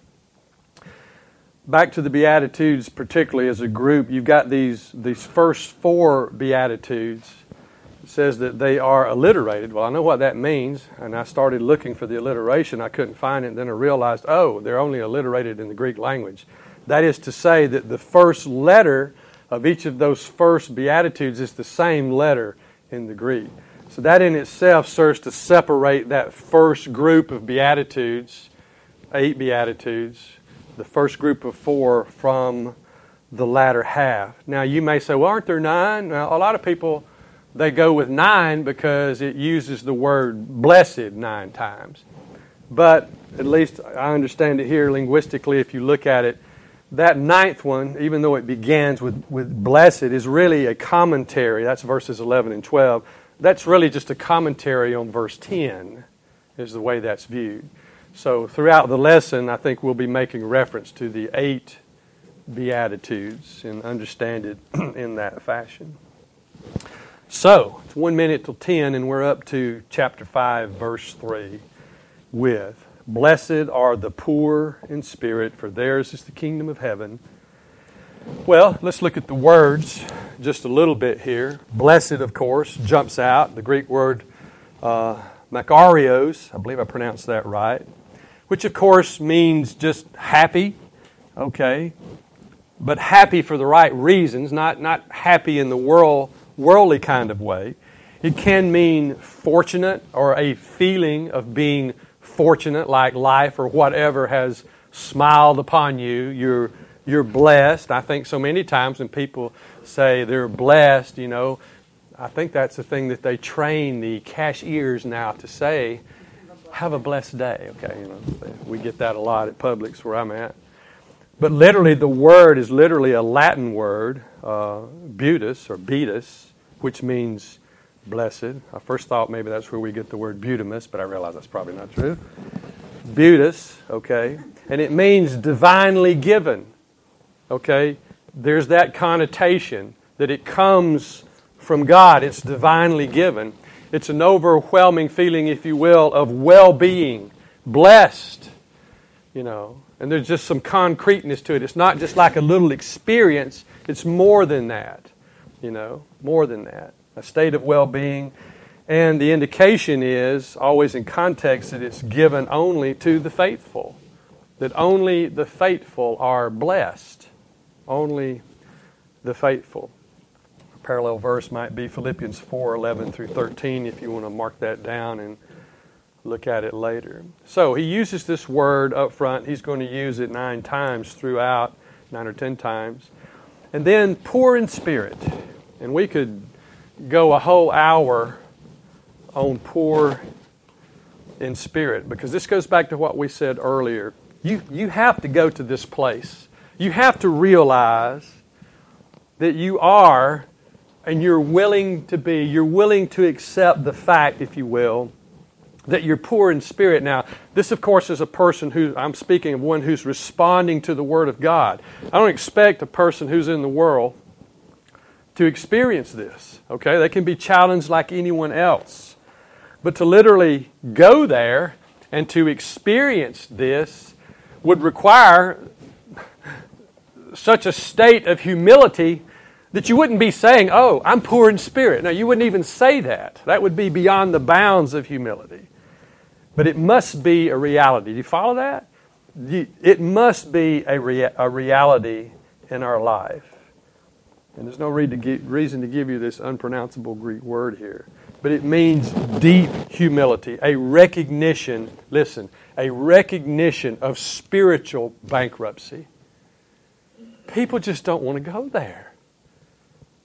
back 1.69 1.93
to 1.93 2.01
the 2.01 2.09
Beatitudes, 2.09 2.89
particularly 2.89 3.49
as 3.49 3.61
a 3.61 3.69
group, 3.69 4.11
you've 4.11 4.25
got 4.25 4.49
these, 4.49 4.91
these 4.95 5.27
first 5.27 5.73
four 5.73 6.31
Beatitudes. 6.31 7.35
It 8.03 8.09
says 8.09 8.39
that 8.39 8.59
they 8.59 8.79
are 8.79 9.07
alliterated. 9.07 9.75
Well, 9.75 9.85
I 9.85 9.91
know 9.91 10.01
what 10.01 10.19
that 10.21 10.35
means, 10.35 10.89
and 10.97 11.15
I 11.15 11.25
started 11.25 11.61
looking 11.61 11.95
for 11.95 12.07
the 12.07 12.19
alliteration. 12.19 12.81
I 12.81 12.89
couldn't 12.89 13.19
find 13.19 13.45
it, 13.45 13.49
and 13.49 13.59
then 13.59 13.69
I 13.69 13.73
realized, 13.73 14.25
oh, 14.27 14.61
they're 14.61 14.79
only 14.79 14.99
alliterated 14.99 15.61
in 15.61 15.69
the 15.69 15.75
Greek 15.75 15.99
language. 15.99 16.47
That 16.87 17.05
is 17.05 17.19
to 17.19 17.33
say 17.33 17.67
that 17.67 17.91
the 17.91 17.99
first 17.99 18.47
letter 18.47 19.15
of 19.51 19.67
each 19.67 19.85
of 19.85 19.99
those 19.99 20.25
first 20.25 20.75
Beatitudes 20.75 21.39
is 21.39 21.53
the 21.53 21.65
same 21.65 22.11
letter 22.11 22.57
in 22.91 23.09
the 23.09 23.15
Greek. 23.15 23.51
So 23.91 24.01
that 24.01 24.23
in 24.23 24.35
itself 24.37 24.89
serves 24.89 25.21
to 25.21 25.31
separate 25.31 26.09
that 26.09 26.33
first 26.33 26.95
group 26.95 27.31
of 27.31 27.45
Beatitudes, 27.45 28.49
eight 29.13 29.37
Beatitudes, 29.37 30.38
the 30.79 30.85
first 30.85 31.19
group 31.19 31.45
of 31.45 31.55
four 31.55 32.05
from 32.07 32.75
the 33.31 33.47
latter 33.47 33.83
half. 33.83 34.35
Now, 34.47 34.62
you 34.62 34.81
may 34.81 34.99
say, 35.01 35.14
well, 35.14 35.29
aren't 35.29 35.47
there 35.47 35.61
nine? 35.61 36.09
Now, 36.09 36.35
a 36.35 36.38
lot 36.38 36.55
of 36.55 36.62
people, 36.62 37.05
they 37.55 37.71
go 37.71 37.93
with 37.93 38.09
nine 38.09 38.62
because 38.62 39.21
it 39.21 39.37
uses 39.37 39.83
the 39.83 39.93
word 39.93 40.49
blessed 40.62 41.12
nine 41.12 41.53
times. 41.53 42.05
But 42.71 43.11
at 43.38 43.45
least 43.45 43.81
I 43.81 44.14
understand 44.14 44.61
it 44.61 44.67
here 44.67 44.91
linguistically 44.91 45.59
if 45.59 45.75
you 45.75 45.85
look 45.85 46.07
at 46.07 46.25
it. 46.25 46.38
That 46.93 47.19
ninth 47.19 47.64
one, 47.64 47.97
even 48.01 48.23
though 48.23 48.37
it 48.37 48.47
begins 48.47 49.03
with, 49.03 49.23
with 49.29 49.62
blessed, 49.62 50.05
is 50.05 50.27
really 50.27 50.64
a 50.64 50.75
commentary. 50.75 51.64
That's 51.64 51.83
verses 51.83 52.21
11 52.21 52.53
and 52.53 52.64
12. 52.64 53.07
That's 53.41 53.67
really 53.67 53.91
just 53.91 54.09
a 54.09 54.14
commentary 54.14 54.95
on 54.95 55.11
verse 55.11 55.37
10, 55.37 56.05
is 56.57 56.73
the 56.73 56.81
way 56.81 57.01
that's 57.01 57.27
viewed. 57.27 57.69
So, 58.19 58.49
throughout 58.49 58.89
the 58.89 58.99
lesson, 58.99 59.49
I 59.49 59.57
think 59.57 59.85
we'll 59.85 59.95
be 59.95 60.09
making 60.09 60.45
reference 60.45 60.91
to 60.91 61.09
the 61.09 61.31
eight 61.35 61.79
Beatitudes 62.53 63.65
and 63.65 63.81
understand 63.85 64.45
it 64.45 64.59
in 64.97 65.15
that 65.15 65.41
fashion. 65.41 65.97
So, 67.29 67.81
it's 67.85 67.95
one 67.95 68.17
minute 68.17 68.45
till 68.45 68.55
10, 68.55 68.97
and 68.97 69.07
we're 69.07 69.23
up 69.23 69.45
to 69.45 69.85
chapter 69.89 70.25
5, 70.25 70.71
verse 70.71 71.15
3 71.15 71.61
with 72.33 72.85
Blessed 73.07 73.71
are 73.73 73.95
the 73.95 74.11
poor 74.11 74.81
in 74.89 75.05
spirit, 75.05 75.55
for 75.55 75.71
theirs 75.71 76.13
is 76.13 76.25
the 76.25 76.33
kingdom 76.33 76.69
of 76.69 76.79
heaven. 76.79 77.21
Well, 78.47 78.81
let's 78.83 79.01
look 79.01 79.17
at 79.17 79.29
the 79.29 79.35
words 79.35 80.05
just 80.41 80.65
a 80.65 80.69
little 80.69 80.97
bit 80.97 81.21
here. 81.21 81.61
Blessed, 81.73 82.15
of 82.15 82.35
course, 82.35 82.75
jumps 82.79 83.21
out. 83.21 83.55
The 83.55 83.63
Greek 83.63 83.89
word 83.89 84.25
uh, 84.83 85.23
makarios, 85.53 86.53
I 86.53 86.59
believe 86.59 86.81
I 86.81 86.85
pronounced 86.85 87.27
that 87.27 87.47
right 87.47 87.87
which 88.49 88.65
of 88.65 88.73
course 88.73 89.21
means 89.21 89.75
just 89.75 90.07
happy, 90.17 90.75
okay? 91.37 91.93
But 92.81 92.99
happy 92.99 93.43
for 93.43 93.57
the 93.57 93.67
right 93.67 93.95
reasons, 93.95 94.53
not, 94.53 94.81
not 94.81 95.05
happy 95.11 95.59
in 95.59 95.69
the 95.69 95.77
world, 95.77 96.33
worldly 96.57 96.99
kind 96.99 97.31
of 97.31 97.41
way. 97.41 97.77
It 98.23 98.37
can 98.37 98.73
mean 98.73 99.15
fortunate 99.15 100.05
or 100.13 100.37
a 100.37 100.55
feeling 100.55 101.31
of 101.31 101.55
being 101.55 101.93
fortunate, 102.21 102.89
like 102.89 103.15
life 103.15 103.59
or 103.59 103.69
whatever 103.69 104.27
has 104.27 104.65
smiled 104.91 105.59
upon 105.59 105.99
you. 105.99 106.29
You're, 106.29 106.71
you're 107.07 107.23
blessed. 107.23 107.91
I 107.91 108.01
think 108.01 108.27
so 108.27 108.39
many 108.39 108.65
times 108.65 108.99
when 108.99 109.09
people 109.09 109.53
say 109.85 110.25
they're 110.25 110.49
blessed, 110.49 111.19
you 111.19 111.29
know, 111.29 111.59
I 112.19 112.27
think 112.29 112.51
that's 112.51 112.75
the 112.75 112.83
thing 112.83 113.09
that 113.09 113.23
they 113.23 113.37
train 113.37 114.01
the 114.01 114.21
cashiers 114.21 115.05
now 115.05 115.33
to 115.33 115.47
say 115.47 116.01
have 116.73 116.93
a 116.93 116.99
blessed 116.99 117.39
day. 117.39 117.71
Okay, 117.77 118.01
you 118.01 118.09
know, 118.09 118.21
we 118.67 118.79
get 118.79 118.99
that 118.99 119.17
a 119.17 119.21
lot 119.21 119.49
at 119.49 119.59
Publix 119.59 120.05
where 120.05 120.17
I'm 120.17 120.31
at. 120.31 120.55
But 121.41 121.53
literally, 121.53 121.95
the 121.95 122.09
word 122.09 122.59
is 122.59 122.71
literally 122.71 123.13
a 123.13 123.23
Latin 123.23 123.73
word, 123.73 124.25
uh, 124.43 124.83
butus 125.17 125.71
or 125.71 125.77
beatus, 125.77 126.47
which 126.81 127.03
means 127.03 127.61
blessed. 128.07 128.57
I 128.73 128.79
first 128.81 129.09
thought 129.09 129.31
maybe 129.31 129.49
that's 129.49 129.71
where 129.71 129.81
we 129.81 129.93
get 129.93 130.11
the 130.11 130.17
word 130.17 130.41
butimus, 130.41 130.91
but 130.91 131.01
I 131.01 131.05
realize 131.05 131.35
that's 131.35 131.47
probably 131.47 131.75
not 131.75 131.93
true. 131.93 132.19
Butus, 133.07 133.77
okay, 133.89 134.41
and 134.69 134.81
it 134.81 134.91
means 134.91 135.37
divinely 135.37 136.15
given. 136.15 136.67
Okay, 137.51 137.97
there's 138.35 138.69
that 138.69 138.93
connotation 138.93 139.95
that 140.19 140.31
it 140.31 140.45
comes 140.45 141.25
from 141.57 141.85
God. 141.85 142.23
It's 142.23 142.43
divinely 142.43 143.07
given. 143.07 143.53
It's 143.90 144.11
an 144.11 144.20
overwhelming 144.20 145.09
feeling, 145.09 145.48
if 145.48 145.64
you 145.64 145.77
will, 145.77 146.12
of 146.12 146.31
well 146.31 146.72
being, 146.72 147.31
blessed, 147.64 148.51
you 149.33 149.42
know. 149.42 149.83
And 149.98 150.12
there's 150.12 150.29
just 150.29 150.44
some 150.44 150.61
concreteness 150.61 151.40
to 151.42 151.55
it. 151.55 151.62
It's 151.62 151.74
not 151.74 151.98
just 151.98 152.16
like 152.16 152.37
a 152.37 152.40
little 152.40 152.70
experience, 152.70 153.64
it's 153.88 154.05
more 154.05 154.44
than 154.44 154.68
that, 154.68 155.11
you 155.62 155.70
know, 155.70 156.05
more 156.22 156.46
than 156.46 156.64
that. 156.64 156.92
A 157.16 157.22
state 157.22 157.55
of 157.55 157.62
well 157.62 157.87
being. 157.87 158.33
And 158.87 159.20
the 159.20 159.33
indication 159.33 160.03
is, 160.03 160.57
always 160.57 160.94
in 160.94 161.05
context, 161.05 161.72
that 161.72 161.83
it's 161.83 162.03
given 162.03 162.46
only 162.51 162.94
to 162.96 163.18
the 163.18 163.31
faithful. 163.31 163.96
That 164.59 164.72
only 164.74 165.27
the 165.27 165.46
faithful 165.46 166.16
are 166.20 166.51
blessed. 166.51 167.29
Only 167.87 168.42
the 169.24 169.35
faithful 169.35 169.90
parallel 170.88 171.18
verse 171.18 171.53
might 171.53 171.74
be 171.74 171.87
Philippians 171.87 172.38
4 172.38 172.74
11 172.74 173.12
through 173.12 173.27
13, 173.27 173.85
if 173.85 174.01
you 174.01 174.11
want 174.11 174.24
to 174.24 174.31
mark 174.31 174.59
that 174.61 174.83
down 174.83 175.20
and 175.20 175.37
look 176.24 176.46
at 176.46 176.64
it 176.64 176.72
later. 176.72 177.27
So 177.44 177.74
he 177.74 177.85
uses 177.85 178.24
this 178.24 178.48
word 178.48 178.94
up 178.94 179.12
front. 179.12 179.46
He's 179.46 179.61
going 179.61 179.81
to 179.81 179.87
use 179.87 180.18
it 180.18 180.31
nine 180.31 180.62
times 180.62 181.12
throughout, 181.12 181.77
nine 182.11 182.27
or 182.27 182.33
ten 182.33 182.57
times. 182.57 183.11
And 183.70 183.85
then 183.85 184.16
poor 184.16 184.57
in 184.57 184.66
spirit. 184.66 185.18
And 185.79 185.92
we 185.92 186.09
could 186.09 186.40
go 187.07 187.35
a 187.35 187.38
whole 187.38 187.70
hour 187.70 188.38
on 189.35 189.59
poor 189.59 190.22
in 191.38 191.55
spirit 191.55 192.09
because 192.09 192.33
this 192.33 192.46
goes 192.46 192.66
back 192.66 192.88
to 192.88 192.96
what 192.96 193.14
we 193.14 193.29
said 193.29 193.59
earlier. 193.61 194.14
You, 194.42 194.62
you 194.70 194.88
have 194.88 195.20
to 195.20 195.29
go 195.29 195.51
to 195.51 195.62
this 195.62 195.85
place. 195.85 196.48
You 196.79 196.92
have 196.92 197.18
to 197.18 197.29
realize 197.29 198.33
that 199.37 199.55
you 199.55 199.79
are 199.81 200.46
and 201.09 201.23
you're 201.23 201.40
willing 201.40 202.05
to 202.07 202.18
be, 202.18 202.44
you're 202.44 202.62
willing 202.62 203.09
to 203.09 203.27
accept 203.27 203.83
the 203.83 203.94
fact, 203.94 204.42
if 204.42 204.59
you 204.59 204.66
will, 204.66 205.11
that 205.87 206.03
you're 206.03 206.18
poor 206.18 206.51
in 206.51 206.61
spirit. 206.61 207.03
Now, 207.03 207.25
this, 207.55 207.73
of 207.73 207.81
course, 207.81 208.11
is 208.11 208.21
a 208.21 208.27
person 208.27 208.73
who, 208.73 208.92
I'm 208.94 209.14
speaking 209.14 209.55
of 209.55 209.62
one 209.62 209.81
who's 209.81 210.05
responding 210.05 210.83
to 210.83 210.94
the 210.94 211.03
Word 211.03 211.31
of 211.31 211.40
God. 211.40 211.81
I 212.12 212.18
don't 212.18 212.29
expect 212.29 212.83
a 212.83 212.87
person 212.87 213.29
who's 213.29 213.49
in 213.49 213.62
the 213.62 213.68
world 213.68 214.14
to 215.37 215.47
experience 215.47 216.12
this, 216.12 216.61
okay? 216.71 216.99
They 216.99 217.09
can 217.09 217.25
be 217.25 217.35
challenged 217.35 217.88
like 217.88 218.12
anyone 218.12 218.53
else. 218.53 219.16
But 219.83 219.97
to 219.97 220.05
literally 220.05 220.71
go 220.92 221.25
there 221.25 221.77
and 222.12 222.29
to 222.29 222.49
experience 222.49 223.47
this 223.47 224.14
would 224.62 224.83
require 224.83 225.59
such 227.33 227.64
a 227.64 227.73
state 227.73 228.27
of 228.27 228.40
humility 228.40 229.23
that 229.73 229.89
you 229.89 229.97
wouldn't 229.97 230.19
be 230.19 230.31
saying, 230.31 230.71
Oh, 230.71 231.03
I'm 231.05 231.21
poor 231.21 231.51
in 231.51 231.59
spirit. 231.59 232.03
No, 232.05 232.11
you 232.11 232.27
wouldn't 232.27 232.47
even 232.47 232.63
say 232.63 233.01
that. 233.01 233.41
That 233.45 233.63
would 233.63 233.77
be 233.77 233.89
beyond 233.89 234.33
the 234.33 234.41
bounds 234.41 234.95
of 234.95 235.07
humility. 235.07 235.69
But 236.57 236.67
it 236.67 236.77
must 236.77 237.23
be 237.23 237.49
a 237.49 237.57
reality. 237.57 238.13
Do 238.13 238.17
you 238.17 238.23
follow 238.23 238.57
that? 238.57 238.89
It 239.41 240.01
must 240.01 240.51
be 240.51 240.85
a, 240.87 240.99
rea- 240.99 241.31
a 241.37 241.49
reality 241.49 242.33
in 242.71 242.83
our 242.83 243.01
life. 243.01 243.45
And 244.57 244.67
there's 244.67 244.79
no 244.79 244.89
reason 244.89 245.81
to 245.83 245.87
give 245.87 246.11
you 246.11 246.19
this 246.19 246.41
unpronounceable 246.41 247.15
Greek 247.15 247.43
word 247.43 247.79
here. 247.79 248.07
But 248.43 248.51
it 248.51 248.65
means 248.65 249.11
deep 249.39 249.71
humility, 249.89 250.59
a 250.61 250.75
recognition, 250.75 251.97
listen, 252.11 252.49
a 252.77 252.91
recognition 252.91 253.99
of 254.01 254.19
spiritual 254.19 255.15
bankruptcy. 255.23 256.09
People 257.47 257.79
just 257.79 258.05
don't 258.05 258.23
want 258.23 258.45
to 258.45 258.51
go 258.51 258.69
there. 258.69 259.08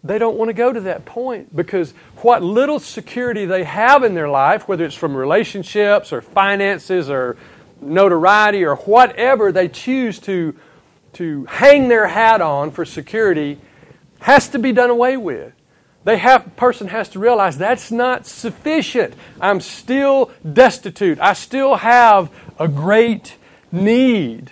They 0.04 0.20
don't 0.20 0.38
want 0.38 0.50
to 0.50 0.54
go 0.54 0.74
to 0.74 0.82
that 0.82 1.06
point 1.06 1.56
because 1.56 1.94
what 2.18 2.44
little 2.44 2.80
security 2.80 3.46
they 3.46 3.64
have 3.64 4.04
in 4.04 4.16
their 4.16 4.28
life, 4.28 4.68
whether 4.68 4.84
it's 4.84 4.96
from 4.96 5.16
relationships 5.16 6.12
or 6.12 6.22
finances 6.22 7.10
or 7.10 7.38
notoriety 7.80 8.66
or 8.66 8.76
whatever 8.76 9.54
they 9.54 9.70
choose 9.70 10.20
to, 10.20 10.56
to 11.14 11.46
hang 11.46 11.88
their 11.88 12.08
hat 12.08 12.42
on 12.42 12.72
for 12.72 12.84
security, 12.84 13.60
has 14.20 14.50
to 14.50 14.60
be 14.60 14.74
done 14.74 14.90
away 14.90 15.16
with. 15.16 15.54
They 16.04 16.18
have 16.18 16.58
person 16.58 16.90
has 16.90 17.08
to 17.10 17.20
realize 17.20 17.58
that's 17.58 17.90
not 17.90 18.26
sufficient. 18.26 19.14
I'm 19.40 19.62
still 19.62 20.32
destitute. 20.52 21.18
I 21.20 21.32
still 21.32 21.76
have 21.76 22.30
a 22.60 22.68
great 22.68 23.38
need. 23.72 24.52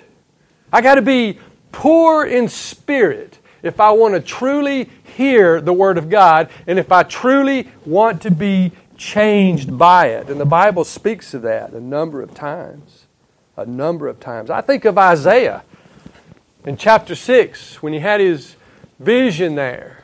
I 0.71 0.79
got 0.79 0.95
to 0.95 1.01
be 1.01 1.39
poor 1.73 2.25
in 2.25 2.47
spirit 2.47 3.37
if 3.63 3.79
I 3.79 3.91
want 3.91 4.13
to 4.15 4.19
truly 4.19 4.89
hear 5.15 5.61
the 5.61 5.73
word 5.73 5.97
of 5.97 6.09
God 6.09 6.49
and 6.67 6.79
if 6.79 6.91
I 6.91 7.03
truly 7.03 7.69
want 7.85 8.21
to 8.23 8.31
be 8.31 8.71
changed 8.97 9.77
by 9.77 10.07
it. 10.07 10.29
And 10.29 10.39
the 10.39 10.45
Bible 10.45 10.83
speaks 10.83 11.33
of 11.33 11.41
that 11.41 11.71
a 11.71 11.79
number 11.79 12.21
of 12.21 12.33
times. 12.33 13.05
A 13.57 13.65
number 13.65 14.07
of 14.07 14.19
times. 14.19 14.49
I 14.49 14.61
think 14.61 14.85
of 14.85 14.97
Isaiah 14.97 15.63
in 16.65 16.77
chapter 16.77 17.15
6 17.15 17.81
when 17.81 17.93
he 17.93 17.99
had 17.99 18.19
his 18.19 18.55
vision 18.99 19.55
there. 19.55 20.03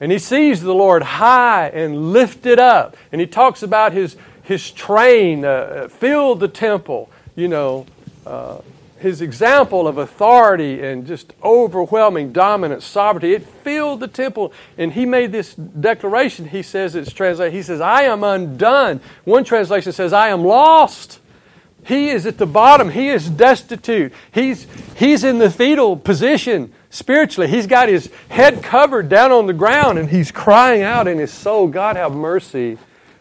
And 0.00 0.10
he 0.12 0.18
sees 0.18 0.60
the 0.60 0.74
Lord 0.74 1.02
high 1.02 1.68
and 1.68 2.12
lifted 2.12 2.58
up. 2.58 2.96
And 3.12 3.20
he 3.20 3.26
talks 3.26 3.62
about 3.62 3.92
his, 3.92 4.16
his 4.42 4.70
train 4.70 5.44
uh, 5.44 5.88
filled 5.88 6.40
the 6.40 6.48
temple, 6.48 7.08
you 7.36 7.48
know, 7.48 7.86
uh, 8.26 8.58
his 9.04 9.20
example 9.20 9.86
of 9.86 9.98
authority 9.98 10.82
and 10.82 11.06
just 11.06 11.32
overwhelming 11.42 12.32
dominant 12.32 12.82
sovereignty. 12.82 13.34
It 13.34 13.46
filled 13.46 14.00
the 14.00 14.08
temple. 14.08 14.52
And 14.76 14.92
he 14.92 15.06
made 15.06 15.30
this 15.30 15.54
declaration. 15.54 16.48
He 16.48 16.62
says 16.62 16.96
it's 16.96 17.12
translated, 17.12 17.54
he 17.54 17.62
says, 17.62 17.80
I 17.80 18.02
am 18.02 18.24
undone. 18.24 19.00
One 19.24 19.44
translation 19.44 19.92
says, 19.92 20.12
I 20.12 20.28
am 20.28 20.44
lost. 20.44 21.20
He 21.86 22.08
is 22.08 22.26
at 22.26 22.38
the 22.38 22.46
bottom. 22.46 22.90
He 22.90 23.08
is 23.08 23.28
destitute. 23.28 24.12
He's, 24.32 24.66
he's 24.96 25.22
in 25.22 25.38
the 25.38 25.50
fetal 25.50 25.96
position 25.96 26.72
spiritually. 26.88 27.48
He's 27.48 27.66
got 27.66 27.88
his 27.88 28.10
head 28.30 28.62
covered 28.62 29.08
down 29.08 29.32
on 29.32 29.46
the 29.46 29.52
ground 29.52 29.98
and 29.98 30.08
he's 30.08 30.32
crying 30.32 30.82
out 30.82 31.06
in 31.06 31.18
his 31.18 31.32
soul, 31.32 31.68
God, 31.68 31.96
have 31.96 32.12
mercy 32.12 32.78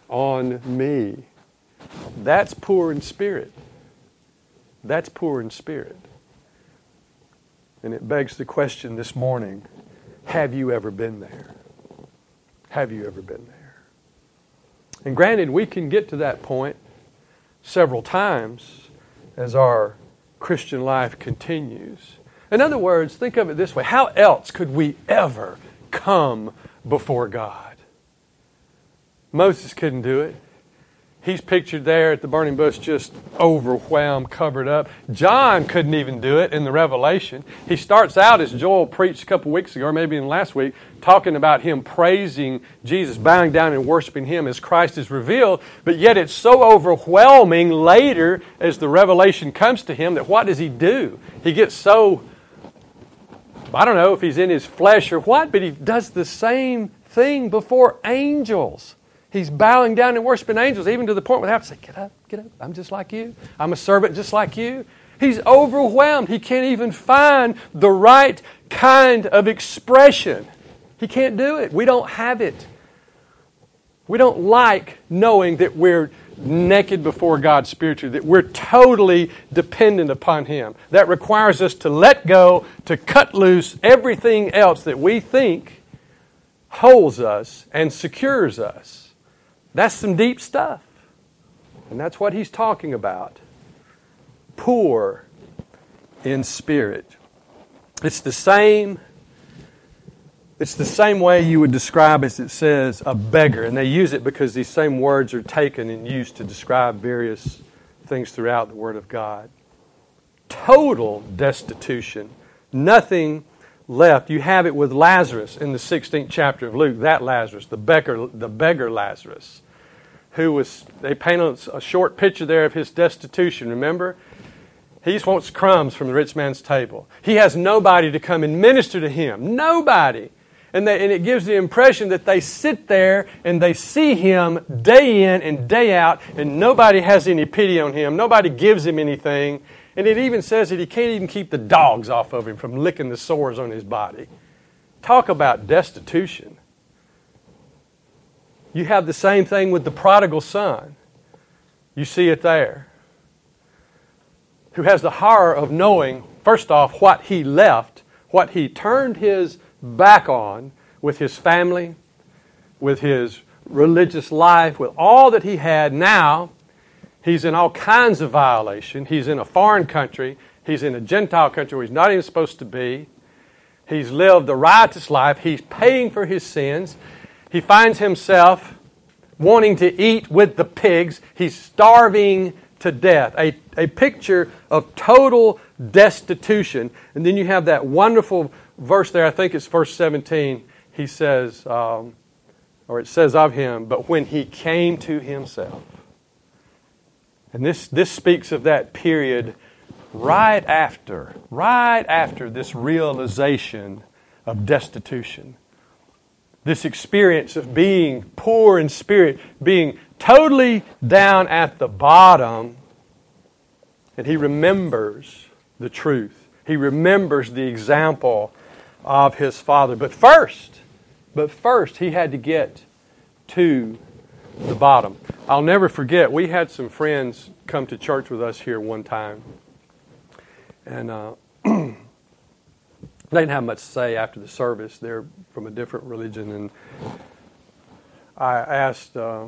on 0.08 0.62
me. 0.66 1.24
That's 2.24 2.54
poor 2.54 2.92
in 2.92 3.02
spirit. 3.02 3.52
That's 4.84 5.10
poor 5.10 5.40
in 5.40 5.50
spirit. 5.50 5.98
And 7.82 7.94
it 7.94 8.08
begs 8.08 8.38
the 8.38 8.46
question 8.46 8.96
this 8.96 9.16
morning 9.16 9.66
have 10.26 10.54
you 10.54 10.72
ever 10.72 10.90
been 10.90 11.20
there? 11.20 11.54
Have 12.70 12.92
you 12.92 13.06
ever 13.06 13.22
been 13.22 13.46
there? 13.46 13.84
And 15.06 15.16
granted, 15.16 15.50
we 15.50 15.66
can 15.66 15.90
get 15.90 16.08
to 16.10 16.18
that 16.18 16.42
point 16.42 16.78
several 17.62 18.02
times 18.02 18.90
as 19.36 19.54
our 19.54 19.96
Christian 20.40 20.82
life 20.82 21.20
continues. 21.20 22.18
In 22.52 22.62
other 22.62 22.78
words, 22.78 23.16
think 23.16 23.38
of 23.38 23.50
it 23.50 23.58
this 23.58 23.76
way 23.76 23.84
how 23.84 24.08
else 24.08 24.52
could 24.52 24.72
we 24.72 24.96
ever 25.10 25.58
come 25.92 26.54
before 26.88 27.28
God? 27.28 27.76
Moses 29.32 29.74
couldn't 29.74 30.04
do 30.04 30.22
it. 30.22 30.36
He's 31.24 31.40
pictured 31.40 31.86
there 31.86 32.12
at 32.12 32.22
the 32.22 32.28
burning 32.28 32.58
bush, 32.58 32.78
just 32.78 33.14
overwhelmed, 33.40 34.30
covered 34.30 34.68
up. 34.68 34.90
John 35.10 35.66
couldn't 35.66 35.94
even 35.94 36.20
do 36.20 36.40
it 36.40 36.52
in 36.52 36.66
the 36.66 36.72
Revelation. 36.72 37.46
He 37.66 37.78
starts 37.78 38.18
out, 38.18 38.42
as 38.42 38.52
Joel 38.52 38.86
preached 38.86 39.24
a 39.24 39.26
couple 39.26 39.50
weeks 39.50 39.74
ago, 39.78 39.86
or 39.86 39.94
maybe 39.94 40.18
in 40.18 40.28
last 40.28 40.54
week, 40.54 40.74
talking 41.00 41.38
about 41.38 41.62
him 41.62 41.82
praising 41.82 42.60
Jesus, 42.84 43.18
bowing 43.18 43.54
down 43.54 43.72
and 43.72 43.86
worshiping 43.86 44.26
him 44.26 44.48
as 44.48 44.60
Christ 44.60 44.98
is 44.98 45.10
revealed. 45.10 45.62
But 45.86 45.98
yet 45.98 46.18
it's 46.18 46.34
so 46.34 46.62
overwhelming 46.62 47.70
later 47.70 48.42
as 48.60 48.78
the 48.78 48.90
revelation 48.90 49.54
comes 49.54 49.84
to 49.84 49.96
him 49.96 50.16
that 50.16 50.28
what 50.28 50.48
does 50.48 50.58
he 50.58 50.68
do? 50.68 51.20
He 51.42 51.54
gets 51.54 51.74
so 51.74 52.24
I 53.74 53.86
don't 53.86 53.96
know 53.96 54.14
if 54.14 54.22
he's 54.22 54.38
in 54.38 54.52
his 54.52 54.66
flesh 54.66 55.12
or 55.12 55.20
what, 55.20 55.52
but 55.52 55.64
he 55.64 55.72
does 55.72 56.12
the 56.12 56.26
same 56.26 56.90
thing 57.08 57.50
before 57.50 58.00
angels. 58.06 58.96
He's 59.34 59.50
bowing 59.50 59.96
down 59.96 60.16
and 60.16 60.24
worshiping 60.24 60.60
angels, 60.60 60.88
even 60.88 61.08
to 61.08 61.16
the 61.16 61.22
point 61.22 61.42
where 61.42 61.48
they 61.48 61.54
have 61.54 61.64
to 61.64 61.68
say, 61.70 61.78
Get 61.82 61.98
up, 61.98 62.12
get 62.30 62.40
up. 62.40 62.46
I'm 62.62 62.72
just 62.72 62.92
like 62.92 63.12
you. 63.12 63.36
I'm 63.60 63.74
a 63.74 63.76
servant 63.76 64.14
just 64.14 64.32
like 64.32 64.56
you. 64.56 64.86
He's 65.20 65.40
overwhelmed. 65.40 66.30
He 66.30 66.38
can't 66.38 66.68
even 66.68 66.92
find 66.92 67.56
the 67.74 67.90
right 67.90 68.40
kind 68.70 69.26
of 69.26 69.48
expression. 69.48 70.48
He 71.00 71.08
can't 71.08 71.36
do 71.36 71.58
it. 71.58 71.74
We 71.74 71.84
don't 71.84 72.08
have 72.12 72.42
it. 72.42 72.68
We 74.08 74.20
don't 74.20 74.42
like 74.42 75.00
knowing 75.10 75.58
that 75.58 75.76
we're 75.76 76.12
naked 76.38 77.02
before 77.02 77.40
God 77.40 77.66
spiritually, 77.66 78.14
that 78.14 78.26
we're 78.26 78.44
totally 78.44 79.32
dependent 79.52 80.12
upon 80.12 80.46
Him. 80.46 80.76
That 80.92 81.08
requires 81.08 81.60
us 81.60 81.74
to 81.76 81.90
let 81.90 82.28
go, 82.28 82.68
to 82.86 82.98
cut 82.98 83.34
loose 83.34 83.78
everything 83.82 84.54
else 84.54 84.84
that 84.84 85.00
we 85.00 85.20
think 85.20 85.82
holds 86.70 87.20
us 87.20 87.66
and 87.74 87.92
secures 87.92 88.60
us. 88.60 89.03
That's 89.74 89.96
some 89.96 90.16
deep 90.16 90.40
stuff. 90.40 90.82
And 91.90 92.00
that's 92.00 92.20
what 92.20 92.34
he's 92.34 92.50
talking 92.50 92.94
about. 92.94 93.40
Poor 94.56 95.26
in 96.24 96.44
spirit. 96.44 97.18
It's 98.04 98.20
the 98.20 98.32
same 98.32 99.00
it's 100.60 100.76
the 100.76 100.86
same 100.86 101.20
way 101.20 101.42
you 101.42 101.60
would 101.60 101.72
describe, 101.72 102.24
as 102.24 102.40
it 102.40 102.50
says, 102.50 103.04
a 103.06 103.14
beggar. 103.14 103.64
And 103.64 103.76
they 103.76 103.86
use 103.86 104.14
it 104.14 104.24
because 104.24 104.54
these 104.54 104.68
same 104.68 105.00
words 105.00 105.34
are 105.34 105.42
taken 105.42 105.90
and 105.90 106.08
used 106.08 106.38
to 106.38 106.44
describe 106.46 107.02
various 107.02 107.62
things 108.06 108.32
throughout 108.32 108.70
the 108.70 108.76
Word 108.76 108.96
of 108.96 109.10
God. 109.10 109.50
Total 110.48 111.20
destitution. 111.22 112.30
Nothing 112.72 113.44
left. 113.88 114.30
You 114.30 114.40
have 114.42 114.66
it 114.66 114.76
with 114.76 114.94
Lazarus 114.94 115.58
in 115.58 115.74
the 115.74 115.80
16th 115.80 116.28
chapter 116.30 116.68
of 116.68 116.76
Luke, 116.76 117.00
that 117.00 117.24
Lazarus, 117.24 117.66
the 117.66 117.76
beggar, 117.76 118.28
the 118.28 118.48
beggar 118.48 118.90
Lazarus, 118.92 119.63
who 120.34 120.52
was, 120.52 120.86
they 121.02 121.16
painted 121.16 121.68
a 121.74 121.82
short 121.82 122.18
picture 122.18 122.46
there 122.46 122.66
of 122.66 122.74
his 122.74 122.90
destitution, 122.90 123.70
remember? 123.70 124.16
He 125.04 125.12
just 125.12 125.28
wants 125.28 125.50
crumbs 125.50 125.96
from 125.96 126.08
the 126.08 126.14
rich 126.14 126.36
man's 126.36 126.62
table. 126.62 127.08
He 127.22 127.36
has 127.36 127.56
nobody 127.56 128.12
to 128.12 128.20
come 128.20 128.44
and 128.44 128.62
minister 128.62 129.02
to 129.02 129.10
him. 129.10 129.56
Nobody. 129.56 130.30
And, 130.72 130.88
they, 130.88 131.04
and 131.04 131.12
it 131.12 131.24
gives 131.24 131.46
the 131.46 131.56
impression 131.56 132.10
that 132.10 132.26
they 132.26 132.40
sit 132.40 132.88
there 132.88 133.28
and 133.44 133.62
they 133.62 133.74
see 133.74 134.16
him 134.16 134.66
day 134.82 135.24
in 135.24 135.42
and 135.44 135.68
day 135.68 135.96
out, 135.96 136.20
and 136.36 136.60
nobody 136.60 137.02
has 137.02 137.28
any 137.28 137.46
pity 137.46 137.80
on 137.80 137.94
him. 137.94 138.16
Nobody 138.16 138.50
gives 138.50 138.86
him 138.86 138.98
anything. 138.98 139.62
And 139.96 140.08
it 140.08 140.18
even 140.18 140.42
says 140.42 140.70
that 140.70 140.80
he 140.80 140.88
can't 140.88 141.12
even 141.12 141.28
keep 141.28 141.52
the 141.52 141.60
dogs 141.60 142.10
off 142.10 142.34
of 142.34 142.48
him 142.48 142.58
from 142.58 142.76
licking 142.76 143.10
the 143.10 143.18
sores 143.18 143.60
on 143.60 143.70
his 143.70 143.84
body. 143.84 144.28
Talk 145.04 145.30
about 145.30 145.68
destitution. 145.68 146.58
You 148.74 148.86
have 148.86 149.06
the 149.06 149.14
same 149.14 149.46
thing 149.46 149.72
with 149.72 149.84
the 149.84 149.92
prodigal 149.92 150.42
son. 150.42 150.96
You 151.96 152.06
see 152.06 152.30
it 152.30 152.42
there. 152.42 152.88
Who 154.74 154.82
has 154.82 155.04
the 155.04 155.12
horror 155.12 155.54
of 155.54 155.72
knowing, 155.72 156.24
first 156.44 156.72
off, 156.72 157.00
what 157.00 157.22
he 157.26 157.44
left, 157.44 158.02
what 158.30 158.52
he 158.52 158.68
turned 158.68 159.18
his 159.18 159.60
back 159.82 160.28
on 160.28 160.72
with 161.02 161.20
his 161.20 161.38
family, 161.38 161.96
with 162.80 163.02
his 163.02 163.42
religious 163.66 164.32
life, 164.32 164.80
with 164.80 164.92
all 164.98 165.30
that 165.32 165.44
he 165.44 165.58
had. 165.58 165.94
Now, 165.94 166.50
he's 167.22 167.46
in 167.46 167.54
all 167.54 167.70
kinds 167.70 168.22
of 168.22 168.32
violation. 168.32 169.06
He's 169.06 169.28
in 169.28 169.38
a 169.38 169.46
foreign 169.46 169.86
country. 169.86 170.38
He's 170.66 170.82
in 170.82 170.96
a 170.96 171.02
Gentile 171.02 171.50
country 171.50 171.78
where 171.78 171.86
he's 171.86 171.94
not 171.94 172.12
even 172.12 172.24
supposed 172.24 172.58
to 172.60 172.66
be. 172.66 173.08
He's 173.86 174.12
lived 174.12 174.50
a 174.50 174.56
riotous 174.56 175.10
life. 175.10 175.40
He's 175.40 175.62
paying 175.62 176.10
for 176.10 176.26
his 176.26 176.44
sins. 176.44 176.98
He 177.54 177.62
finds 177.62 178.00
himself 178.00 178.74
wanting 179.38 179.76
to 179.76 180.02
eat 180.02 180.32
with 180.32 180.56
the 180.56 180.66
pigs. 180.66 181.22
He's 181.36 181.56
starving 181.56 182.54
to 182.80 182.92
death. 182.92 183.36
A, 183.38 183.56
a 183.78 183.86
picture 183.86 184.52
of 184.72 184.96
total 184.96 185.60
destitution. 185.92 186.90
And 187.14 187.24
then 187.24 187.38
you 187.38 187.46
have 187.46 187.66
that 187.66 187.86
wonderful 187.86 188.52
verse 188.80 189.12
there, 189.12 189.28
I 189.28 189.30
think 189.30 189.54
it's 189.54 189.68
verse 189.68 189.94
17. 189.94 190.64
He 190.94 191.06
says, 191.06 191.64
um, 191.68 192.16
or 192.88 193.00
it 193.00 193.06
says 193.06 193.36
of 193.36 193.54
him, 193.54 193.86
but 193.86 194.10
when 194.10 194.26
he 194.26 194.46
came 194.46 194.98
to 194.98 195.20
himself. 195.20 195.84
And 197.54 197.64
this, 197.64 197.88
this 197.88 198.10
speaks 198.10 198.52
of 198.52 198.64
that 198.64 198.94
period 198.94 199.54
right 200.12 200.66
after, 200.66 201.36
right 201.52 202.06
after 202.08 202.50
this 202.50 202.74
realization 202.74 204.02
of 204.44 204.66
destitution. 204.66 205.56
This 206.64 206.86
experience 206.86 207.56
of 207.56 207.74
being 207.74 208.24
poor 208.36 208.80
in 208.80 208.90
spirit, 208.90 209.40
being 209.62 210.00
totally 210.18 210.84
down 211.06 211.48
at 211.48 211.80
the 211.80 211.88
bottom, 211.88 212.78
and 214.16 214.26
he 214.26 214.38
remembers 214.38 215.48
the 215.80 215.90
truth. 215.90 216.48
He 216.66 216.78
remembers 216.78 217.52
the 217.52 217.64
example 217.64 218.54
of 219.04 219.36
his 219.36 219.60
father. 219.60 219.96
But 219.96 220.14
first, 220.14 220.80
but 221.36 221.52
first, 221.52 221.98
he 221.98 222.12
had 222.12 222.32
to 222.32 222.38
get 222.38 222.84
to 223.48 223.98
the 224.58 224.76
bottom. 224.76 225.18
I'll 225.48 225.62
never 225.62 225.90
forget, 225.90 226.32
we 226.32 226.48
had 226.48 226.72
some 226.72 226.90
friends 226.90 227.50
come 227.68 227.88
to 227.88 227.98
church 227.98 228.30
with 228.30 228.42
us 228.42 228.62
here 228.62 228.80
one 228.80 229.04
time. 229.04 229.44
And 230.86 231.12
uh, 231.12 231.34
they 233.34 233.42
didn't 233.42 233.52
have 233.52 233.64
much 233.64 233.80
to 233.80 233.86
say 233.86 234.16
after 234.16 234.40
the 234.40 234.48
service. 234.48 234.98
They're 234.98 235.26
from 235.54 235.68
a 235.68 235.72
different 235.72 236.06
religion. 236.06 236.52
And 236.52 236.70
I 238.38 238.58
asked 238.60 239.18
uh, 239.18 239.48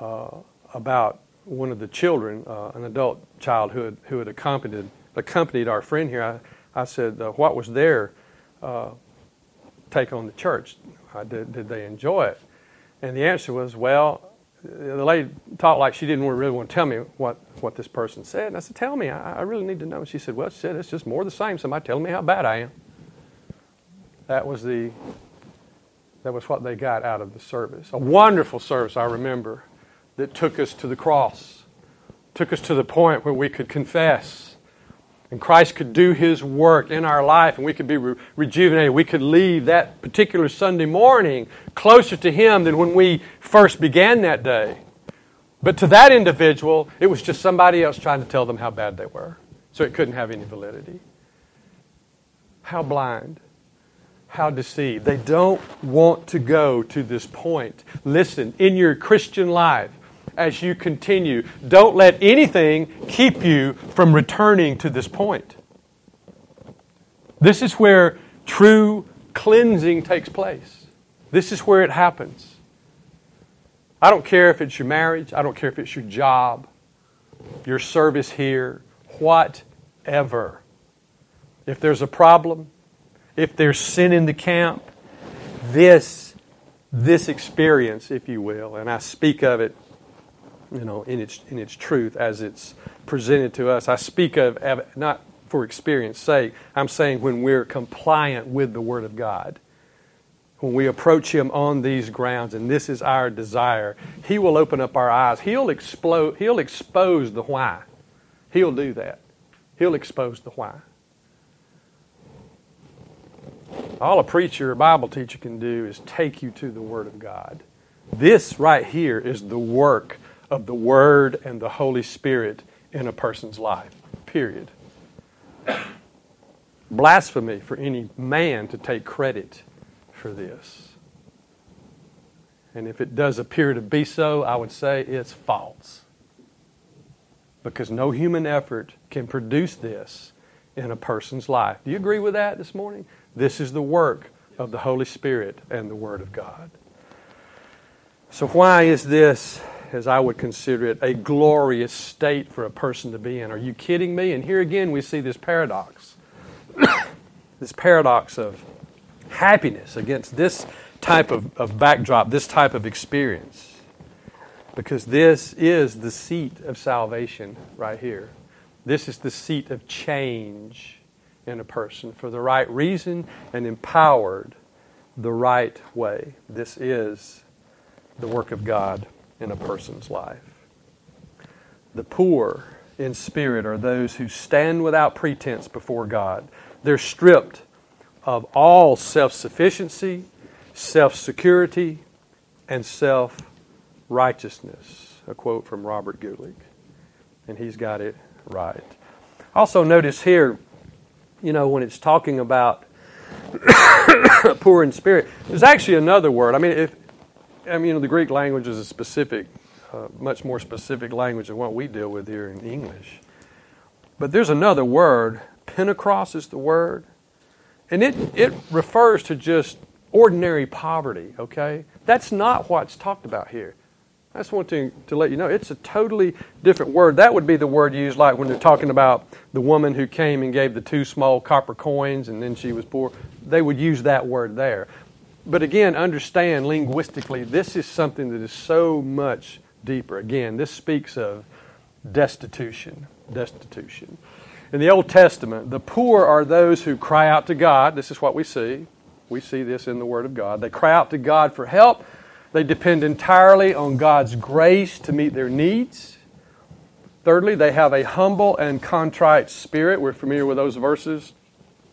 uh, 0.00 0.30
about 0.72 1.20
one 1.44 1.70
of 1.70 1.78
the 1.78 1.88
children, 1.88 2.44
uh, 2.46 2.70
an 2.74 2.84
adult 2.84 3.24
child 3.38 3.72
who 3.72 3.80
had, 3.80 3.96
who 4.04 4.18
had 4.18 4.28
accompanied, 4.28 4.90
accompanied 5.16 5.68
our 5.68 5.82
friend 5.82 6.08
here. 6.08 6.22
I, 6.22 6.80
I 6.80 6.84
said, 6.84 7.20
uh, 7.20 7.32
What 7.32 7.54
was 7.54 7.68
their 7.68 8.12
uh, 8.62 8.90
take 9.90 10.12
on 10.12 10.26
the 10.26 10.32
church? 10.32 10.76
Did, 11.28 11.52
did 11.52 11.68
they 11.68 11.84
enjoy 11.84 12.26
it? 12.26 12.40
And 13.02 13.16
the 13.16 13.24
answer 13.24 13.52
was, 13.52 13.76
Well, 13.76 14.29
the 14.62 15.04
lady 15.04 15.30
talked 15.58 15.80
like 15.80 15.94
she 15.94 16.06
didn't 16.06 16.26
really 16.26 16.50
want 16.50 16.68
to 16.68 16.74
tell 16.74 16.86
me 16.86 16.98
what, 17.16 17.40
what 17.60 17.76
this 17.76 17.88
person 17.88 18.24
said. 18.24 18.48
And 18.48 18.56
I 18.56 18.60
said, 18.60 18.76
Tell 18.76 18.96
me, 18.96 19.08
I, 19.08 19.38
I 19.38 19.42
really 19.42 19.64
need 19.64 19.80
to 19.80 19.86
know. 19.86 19.98
And 19.98 20.08
she 20.08 20.18
said, 20.18 20.36
Well, 20.36 20.50
she 20.50 20.58
said, 20.58 20.76
it's 20.76 20.90
just 20.90 21.06
more 21.06 21.24
the 21.24 21.30
same. 21.30 21.58
Somebody 21.58 21.86
telling 21.86 22.02
me 22.02 22.10
how 22.10 22.22
bad 22.22 22.44
I 22.44 22.56
am. 22.56 22.70
That 24.26 24.46
was 24.46 24.62
the 24.62 24.90
that 26.22 26.32
was 26.32 26.48
what 26.48 26.62
they 26.62 26.74
got 26.74 27.02
out 27.02 27.20
of 27.20 27.32
the 27.32 27.40
service. 27.40 27.90
A 27.92 27.98
wonderful 27.98 28.58
service, 28.60 28.96
I 28.96 29.04
remember, 29.04 29.64
that 30.16 30.34
took 30.34 30.58
us 30.58 30.74
to 30.74 30.86
the 30.86 30.96
cross, 30.96 31.64
took 32.34 32.52
us 32.52 32.60
to 32.62 32.74
the 32.74 32.84
point 32.84 33.24
where 33.24 33.32
we 33.32 33.48
could 33.48 33.68
confess. 33.68 34.49
And 35.30 35.40
Christ 35.40 35.76
could 35.76 35.92
do 35.92 36.12
His 36.12 36.42
work 36.42 36.90
in 36.90 37.04
our 37.04 37.24
life 37.24 37.56
and 37.56 37.64
we 37.64 37.72
could 37.72 37.86
be 37.86 37.96
re- 37.96 38.16
rejuvenated. 38.34 38.92
We 38.92 39.04
could 39.04 39.22
leave 39.22 39.66
that 39.66 40.02
particular 40.02 40.48
Sunday 40.48 40.86
morning 40.86 41.46
closer 41.74 42.16
to 42.16 42.32
Him 42.32 42.64
than 42.64 42.76
when 42.78 42.94
we 42.94 43.22
first 43.38 43.80
began 43.80 44.22
that 44.22 44.42
day. 44.42 44.78
But 45.62 45.76
to 45.78 45.86
that 45.88 46.10
individual, 46.10 46.88
it 46.98 47.06
was 47.06 47.22
just 47.22 47.40
somebody 47.40 47.84
else 47.84 47.98
trying 47.98 48.22
to 48.22 48.28
tell 48.28 48.46
them 48.46 48.58
how 48.58 48.70
bad 48.70 48.96
they 48.96 49.06
were. 49.06 49.36
So 49.72 49.84
it 49.84 49.94
couldn't 49.94 50.14
have 50.14 50.30
any 50.30 50.44
validity. 50.44 51.00
How 52.62 52.82
blind. 52.82 53.40
How 54.28 54.50
deceived. 54.50 55.04
They 55.04 55.16
don't 55.16 55.60
want 55.82 56.26
to 56.28 56.38
go 56.38 56.82
to 56.84 57.02
this 57.02 57.26
point. 57.26 57.84
Listen, 58.04 58.54
in 58.58 58.76
your 58.76 58.94
Christian 58.94 59.50
life, 59.50 59.90
as 60.36 60.62
you 60.62 60.74
continue. 60.74 61.42
Don't 61.66 61.96
let 61.96 62.22
anything 62.22 62.86
keep 63.08 63.44
you 63.44 63.74
from 63.74 64.14
returning 64.14 64.78
to 64.78 64.90
this 64.90 65.08
point. 65.08 65.56
This 67.40 67.62
is 67.62 67.74
where 67.74 68.18
true 68.46 69.06
cleansing 69.34 70.02
takes 70.02 70.28
place. 70.28 70.86
This 71.30 71.52
is 71.52 71.60
where 71.60 71.82
it 71.82 71.90
happens. 71.90 72.56
I 74.02 74.10
don't 74.10 74.24
care 74.24 74.50
if 74.50 74.60
it's 74.60 74.78
your 74.78 74.88
marriage, 74.88 75.32
I 75.32 75.42
don't 75.42 75.56
care 75.56 75.68
if 75.68 75.78
it's 75.78 75.94
your 75.94 76.04
job, 76.04 76.66
your 77.66 77.78
service 77.78 78.30
here, 78.30 78.82
whatever. 79.18 80.62
If 81.66 81.80
there's 81.80 82.02
a 82.02 82.06
problem, 82.06 82.70
if 83.36 83.54
there's 83.56 83.78
sin 83.78 84.12
in 84.12 84.26
the 84.26 84.34
camp, 84.34 84.82
this 85.64 86.34
this 86.92 87.28
experience, 87.28 88.10
if 88.10 88.28
you 88.28 88.42
will, 88.42 88.74
and 88.74 88.90
I 88.90 88.98
speak 88.98 89.42
of 89.42 89.60
it 89.60 89.76
you 90.72 90.84
know, 90.84 91.02
in 91.02 91.20
its, 91.20 91.40
in 91.48 91.58
its 91.58 91.74
truth 91.74 92.16
as 92.16 92.42
it's 92.42 92.74
presented 93.06 93.52
to 93.54 93.68
us. 93.68 93.88
I 93.88 93.96
speak 93.96 94.36
of, 94.36 94.58
not 94.96 95.22
for 95.48 95.64
experience 95.64 96.18
sake, 96.18 96.54
I'm 96.76 96.88
saying 96.88 97.20
when 97.20 97.42
we're 97.42 97.64
compliant 97.64 98.46
with 98.46 98.72
the 98.72 98.80
Word 98.80 99.04
of 99.04 99.16
God. 99.16 99.58
When 100.58 100.74
we 100.74 100.86
approach 100.86 101.34
Him 101.34 101.50
on 101.52 101.82
these 101.82 102.10
grounds, 102.10 102.54
and 102.54 102.70
this 102.70 102.88
is 102.88 103.02
our 103.02 103.30
desire, 103.30 103.96
He 104.26 104.38
will 104.38 104.56
open 104.56 104.80
up 104.80 104.96
our 104.96 105.10
eyes. 105.10 105.40
He'll, 105.40 105.70
explode, 105.70 106.36
he'll 106.36 106.58
expose 106.58 107.32
the 107.32 107.42
why. 107.42 107.82
He'll 108.52 108.72
do 108.72 108.92
that. 108.94 109.20
He'll 109.78 109.94
expose 109.94 110.40
the 110.40 110.50
why. 110.50 110.80
All 114.00 114.18
a 114.18 114.24
preacher 114.24 114.72
or 114.72 114.74
Bible 114.74 115.08
teacher 115.08 115.38
can 115.38 115.58
do 115.58 115.86
is 115.86 116.00
take 116.00 116.42
you 116.42 116.50
to 116.52 116.70
the 116.70 116.82
Word 116.82 117.06
of 117.06 117.18
God. 117.18 117.62
This 118.12 118.60
right 118.60 118.84
here 118.84 119.18
is 119.18 119.48
the 119.48 119.58
work 119.58 120.18
of 120.50 120.66
the 120.66 120.74
Word 120.74 121.40
and 121.44 121.60
the 121.60 121.68
Holy 121.68 122.02
Spirit 122.02 122.62
in 122.92 123.06
a 123.06 123.12
person's 123.12 123.58
life. 123.58 123.94
Period. 124.26 124.70
Blasphemy 126.90 127.60
for 127.60 127.76
any 127.76 128.10
man 128.16 128.66
to 128.68 128.78
take 128.78 129.04
credit 129.04 129.62
for 130.12 130.32
this. 130.32 130.88
And 132.74 132.86
if 132.86 133.00
it 133.00 133.14
does 133.14 133.38
appear 133.38 133.74
to 133.74 133.80
be 133.80 134.04
so, 134.04 134.42
I 134.42 134.56
would 134.56 134.72
say 134.72 135.02
it's 135.02 135.32
false. 135.32 136.02
Because 137.62 137.90
no 137.90 138.10
human 138.10 138.46
effort 138.46 138.94
can 139.10 139.26
produce 139.26 139.74
this 139.74 140.32
in 140.76 140.90
a 140.90 140.96
person's 140.96 141.48
life. 141.48 141.78
Do 141.84 141.90
you 141.90 141.96
agree 141.96 142.18
with 142.18 142.34
that 142.34 142.58
this 142.58 142.74
morning? 142.74 143.06
This 143.36 143.60
is 143.60 143.72
the 143.72 143.82
work 143.82 144.30
of 144.58 144.70
the 144.70 144.78
Holy 144.78 145.04
Spirit 145.04 145.58
and 145.70 145.90
the 145.90 145.94
Word 145.94 146.20
of 146.20 146.32
God. 146.32 146.70
So, 148.30 148.46
why 148.48 148.84
is 148.84 149.04
this 149.04 149.60
as 149.92 150.06
I 150.06 150.20
would 150.20 150.38
consider 150.38 150.86
it, 150.86 150.98
a 151.02 151.14
glorious 151.14 151.92
state 151.92 152.52
for 152.52 152.64
a 152.64 152.70
person 152.70 153.12
to 153.12 153.18
be 153.18 153.40
in. 153.40 153.50
Are 153.50 153.58
you 153.58 153.74
kidding 153.74 154.14
me? 154.14 154.32
And 154.32 154.44
here 154.44 154.60
again, 154.60 154.90
we 154.90 155.00
see 155.00 155.20
this 155.20 155.36
paradox 155.36 156.16
this 157.60 157.72
paradox 157.72 158.38
of 158.38 158.64
happiness 159.28 159.96
against 159.96 160.36
this 160.36 160.66
type 161.00 161.30
of, 161.30 161.56
of 161.58 161.78
backdrop, 161.78 162.30
this 162.30 162.46
type 162.46 162.74
of 162.74 162.86
experience. 162.86 163.80
Because 164.74 165.06
this 165.06 165.52
is 165.54 166.00
the 166.00 166.10
seat 166.10 166.60
of 166.60 166.78
salvation 166.78 167.56
right 167.76 167.98
here. 167.98 168.30
This 168.86 169.08
is 169.08 169.18
the 169.18 169.30
seat 169.30 169.70
of 169.70 169.86
change 169.86 171.00
in 171.46 171.60
a 171.60 171.64
person 171.64 172.12
for 172.12 172.30
the 172.30 172.40
right 172.40 172.68
reason 172.70 173.26
and 173.52 173.66
empowered 173.66 174.54
the 175.16 175.32
right 175.32 175.80
way. 175.94 176.34
This 176.48 176.76
is 176.76 177.42
the 178.18 178.28
work 178.28 178.52
of 178.52 178.64
God 178.64 179.06
in 179.40 179.50
a 179.50 179.56
person's 179.56 180.10
life. 180.10 180.38
The 181.94 182.04
poor 182.04 182.64
in 182.98 183.14
spirit 183.14 183.66
are 183.66 183.78
those 183.78 184.16
who 184.16 184.28
stand 184.28 184.84
without 184.84 185.14
pretense 185.14 185.66
before 185.66 186.06
God. 186.06 186.46
They're 186.82 186.98
stripped 186.98 187.62
of 188.24 188.44
all 188.54 188.96
self 188.96 189.32
sufficiency, 189.32 190.24
self 190.74 191.14
security, 191.14 192.00
and 192.68 192.84
self 192.84 193.38
righteousness. 194.08 195.18
A 195.26 195.34
quote 195.34 195.66
from 195.66 195.86
Robert 195.86 196.20
Guelich. 196.20 196.54
And 197.48 197.58
he's 197.58 197.76
got 197.76 198.00
it 198.00 198.16
right. 198.46 198.84
Also, 199.54 199.82
notice 199.82 200.22
here, 200.22 200.58
you 201.42 201.52
know, 201.52 201.68
when 201.68 201.82
it's 201.82 201.98
talking 201.98 202.38
about 202.38 202.84
poor 204.60 204.82
in 204.82 204.92
spirit. 204.92 205.28
There's 205.48 205.62
actually 205.62 205.96
another 205.96 206.30
word. 206.30 206.54
I 206.54 206.58
mean, 206.58 206.72
if 206.72 206.94
I 207.66 207.76
mean, 207.76 207.88
you 207.88 207.94
know, 207.94 208.00
the 208.00 208.08
Greek 208.08 208.30
language 208.30 208.66
is 208.66 208.78
a 208.78 208.84
specific, 208.84 209.46
uh, 209.92 210.08
much 210.18 210.44
more 210.44 210.58
specific 210.58 211.12
language 211.12 211.48
than 211.48 211.56
what 211.56 211.74
we 211.74 211.86
deal 211.86 212.08
with 212.08 212.26
here 212.26 212.48
in 212.48 212.60
English. 212.60 213.20
But 214.18 214.32
there's 214.32 214.50
another 214.50 214.84
word. 214.84 215.40
Pentecost 215.66 216.34
is 216.34 216.48
the 216.48 216.58
word, 216.58 217.04
and 217.90 218.02
it 218.02 218.14
it 218.34 218.52
refers 218.70 219.22
to 219.24 219.36
just 219.36 219.78
ordinary 220.12 220.66
poverty. 220.66 221.34
Okay, 221.38 221.84
that's 222.06 222.32
not 222.32 222.68
what's 222.68 222.96
talked 222.96 223.24
about 223.24 223.48
here. 223.48 223.74
I 224.34 224.38
just 224.38 224.52
want 224.52 224.68
to, 224.68 224.92
to 225.08 225.16
let 225.16 225.30
you 225.30 225.36
know 225.36 225.48
it's 225.48 225.72
a 225.72 225.74
totally 225.76 226.34
different 226.62 226.92
word. 226.92 227.16
That 227.16 227.34
would 227.34 227.46
be 227.46 227.56
the 227.56 227.66
word 227.66 227.94
used 227.94 228.16
like 228.16 228.38
when 228.38 228.46
they're 228.46 228.58
talking 228.58 228.90
about 228.90 229.26
the 229.52 229.60
woman 229.60 229.94
who 229.94 230.06
came 230.06 230.42
and 230.42 230.52
gave 230.52 230.72
the 230.72 230.80
two 230.80 231.04
small 231.04 231.40
copper 231.40 231.74
coins 231.74 232.28
and 232.28 232.40
then 232.40 232.54
she 232.54 232.70
was 232.70 232.84
poor. 232.84 233.10
They 233.44 233.60
would 233.60 233.78
use 233.78 234.04
that 234.04 234.24
word 234.24 234.54
there. 234.54 234.86
But 235.46 235.62
again, 235.62 235.96
understand 235.96 236.66
linguistically, 236.66 237.44
this 237.44 237.76
is 237.76 237.86
something 237.86 238.30
that 238.30 238.42
is 238.42 238.52
so 238.52 239.00
much 239.00 239.60
deeper. 239.84 240.18
Again, 240.18 240.56
this 240.56 240.70
speaks 240.70 241.16
of 241.16 241.44
destitution. 242.10 243.06
Destitution. 243.32 244.18
In 244.72 244.80
the 244.80 244.90
Old 244.90 245.08
Testament, 245.08 245.70
the 245.70 245.80
poor 245.80 246.24
are 246.24 246.44
those 246.44 246.84
who 246.84 246.96
cry 246.96 247.28
out 247.28 247.46
to 247.48 247.54
God. 247.54 247.96
This 247.96 248.10
is 248.10 248.22
what 248.22 248.34
we 248.34 248.44
see. 248.44 248.86
We 249.28 249.40
see 249.40 249.62
this 249.62 249.88
in 249.88 249.98
the 249.98 250.06
Word 250.06 250.26
of 250.26 250.34
God. 250.34 250.60
They 250.60 250.70
cry 250.70 250.92
out 250.92 251.10
to 251.10 251.18
God 251.18 251.54
for 251.54 251.66
help 251.66 252.04
they 252.52 252.64
depend 252.64 253.04
entirely 253.04 253.74
on 253.74 253.96
God's 253.96 254.34
grace 254.34 254.98
to 255.00 255.12
meet 255.12 255.34
their 255.34 255.48
needs. 255.48 256.18
Thirdly, 257.22 257.54
they 257.54 257.72
have 257.72 257.92
a 257.92 258.02
humble 258.02 258.56
and 258.56 258.82
contrite 258.82 259.50
spirit. 259.50 260.00
We're 260.00 260.12
familiar 260.12 260.46
with 260.46 260.56
those 260.56 260.76
verses. 260.76 261.32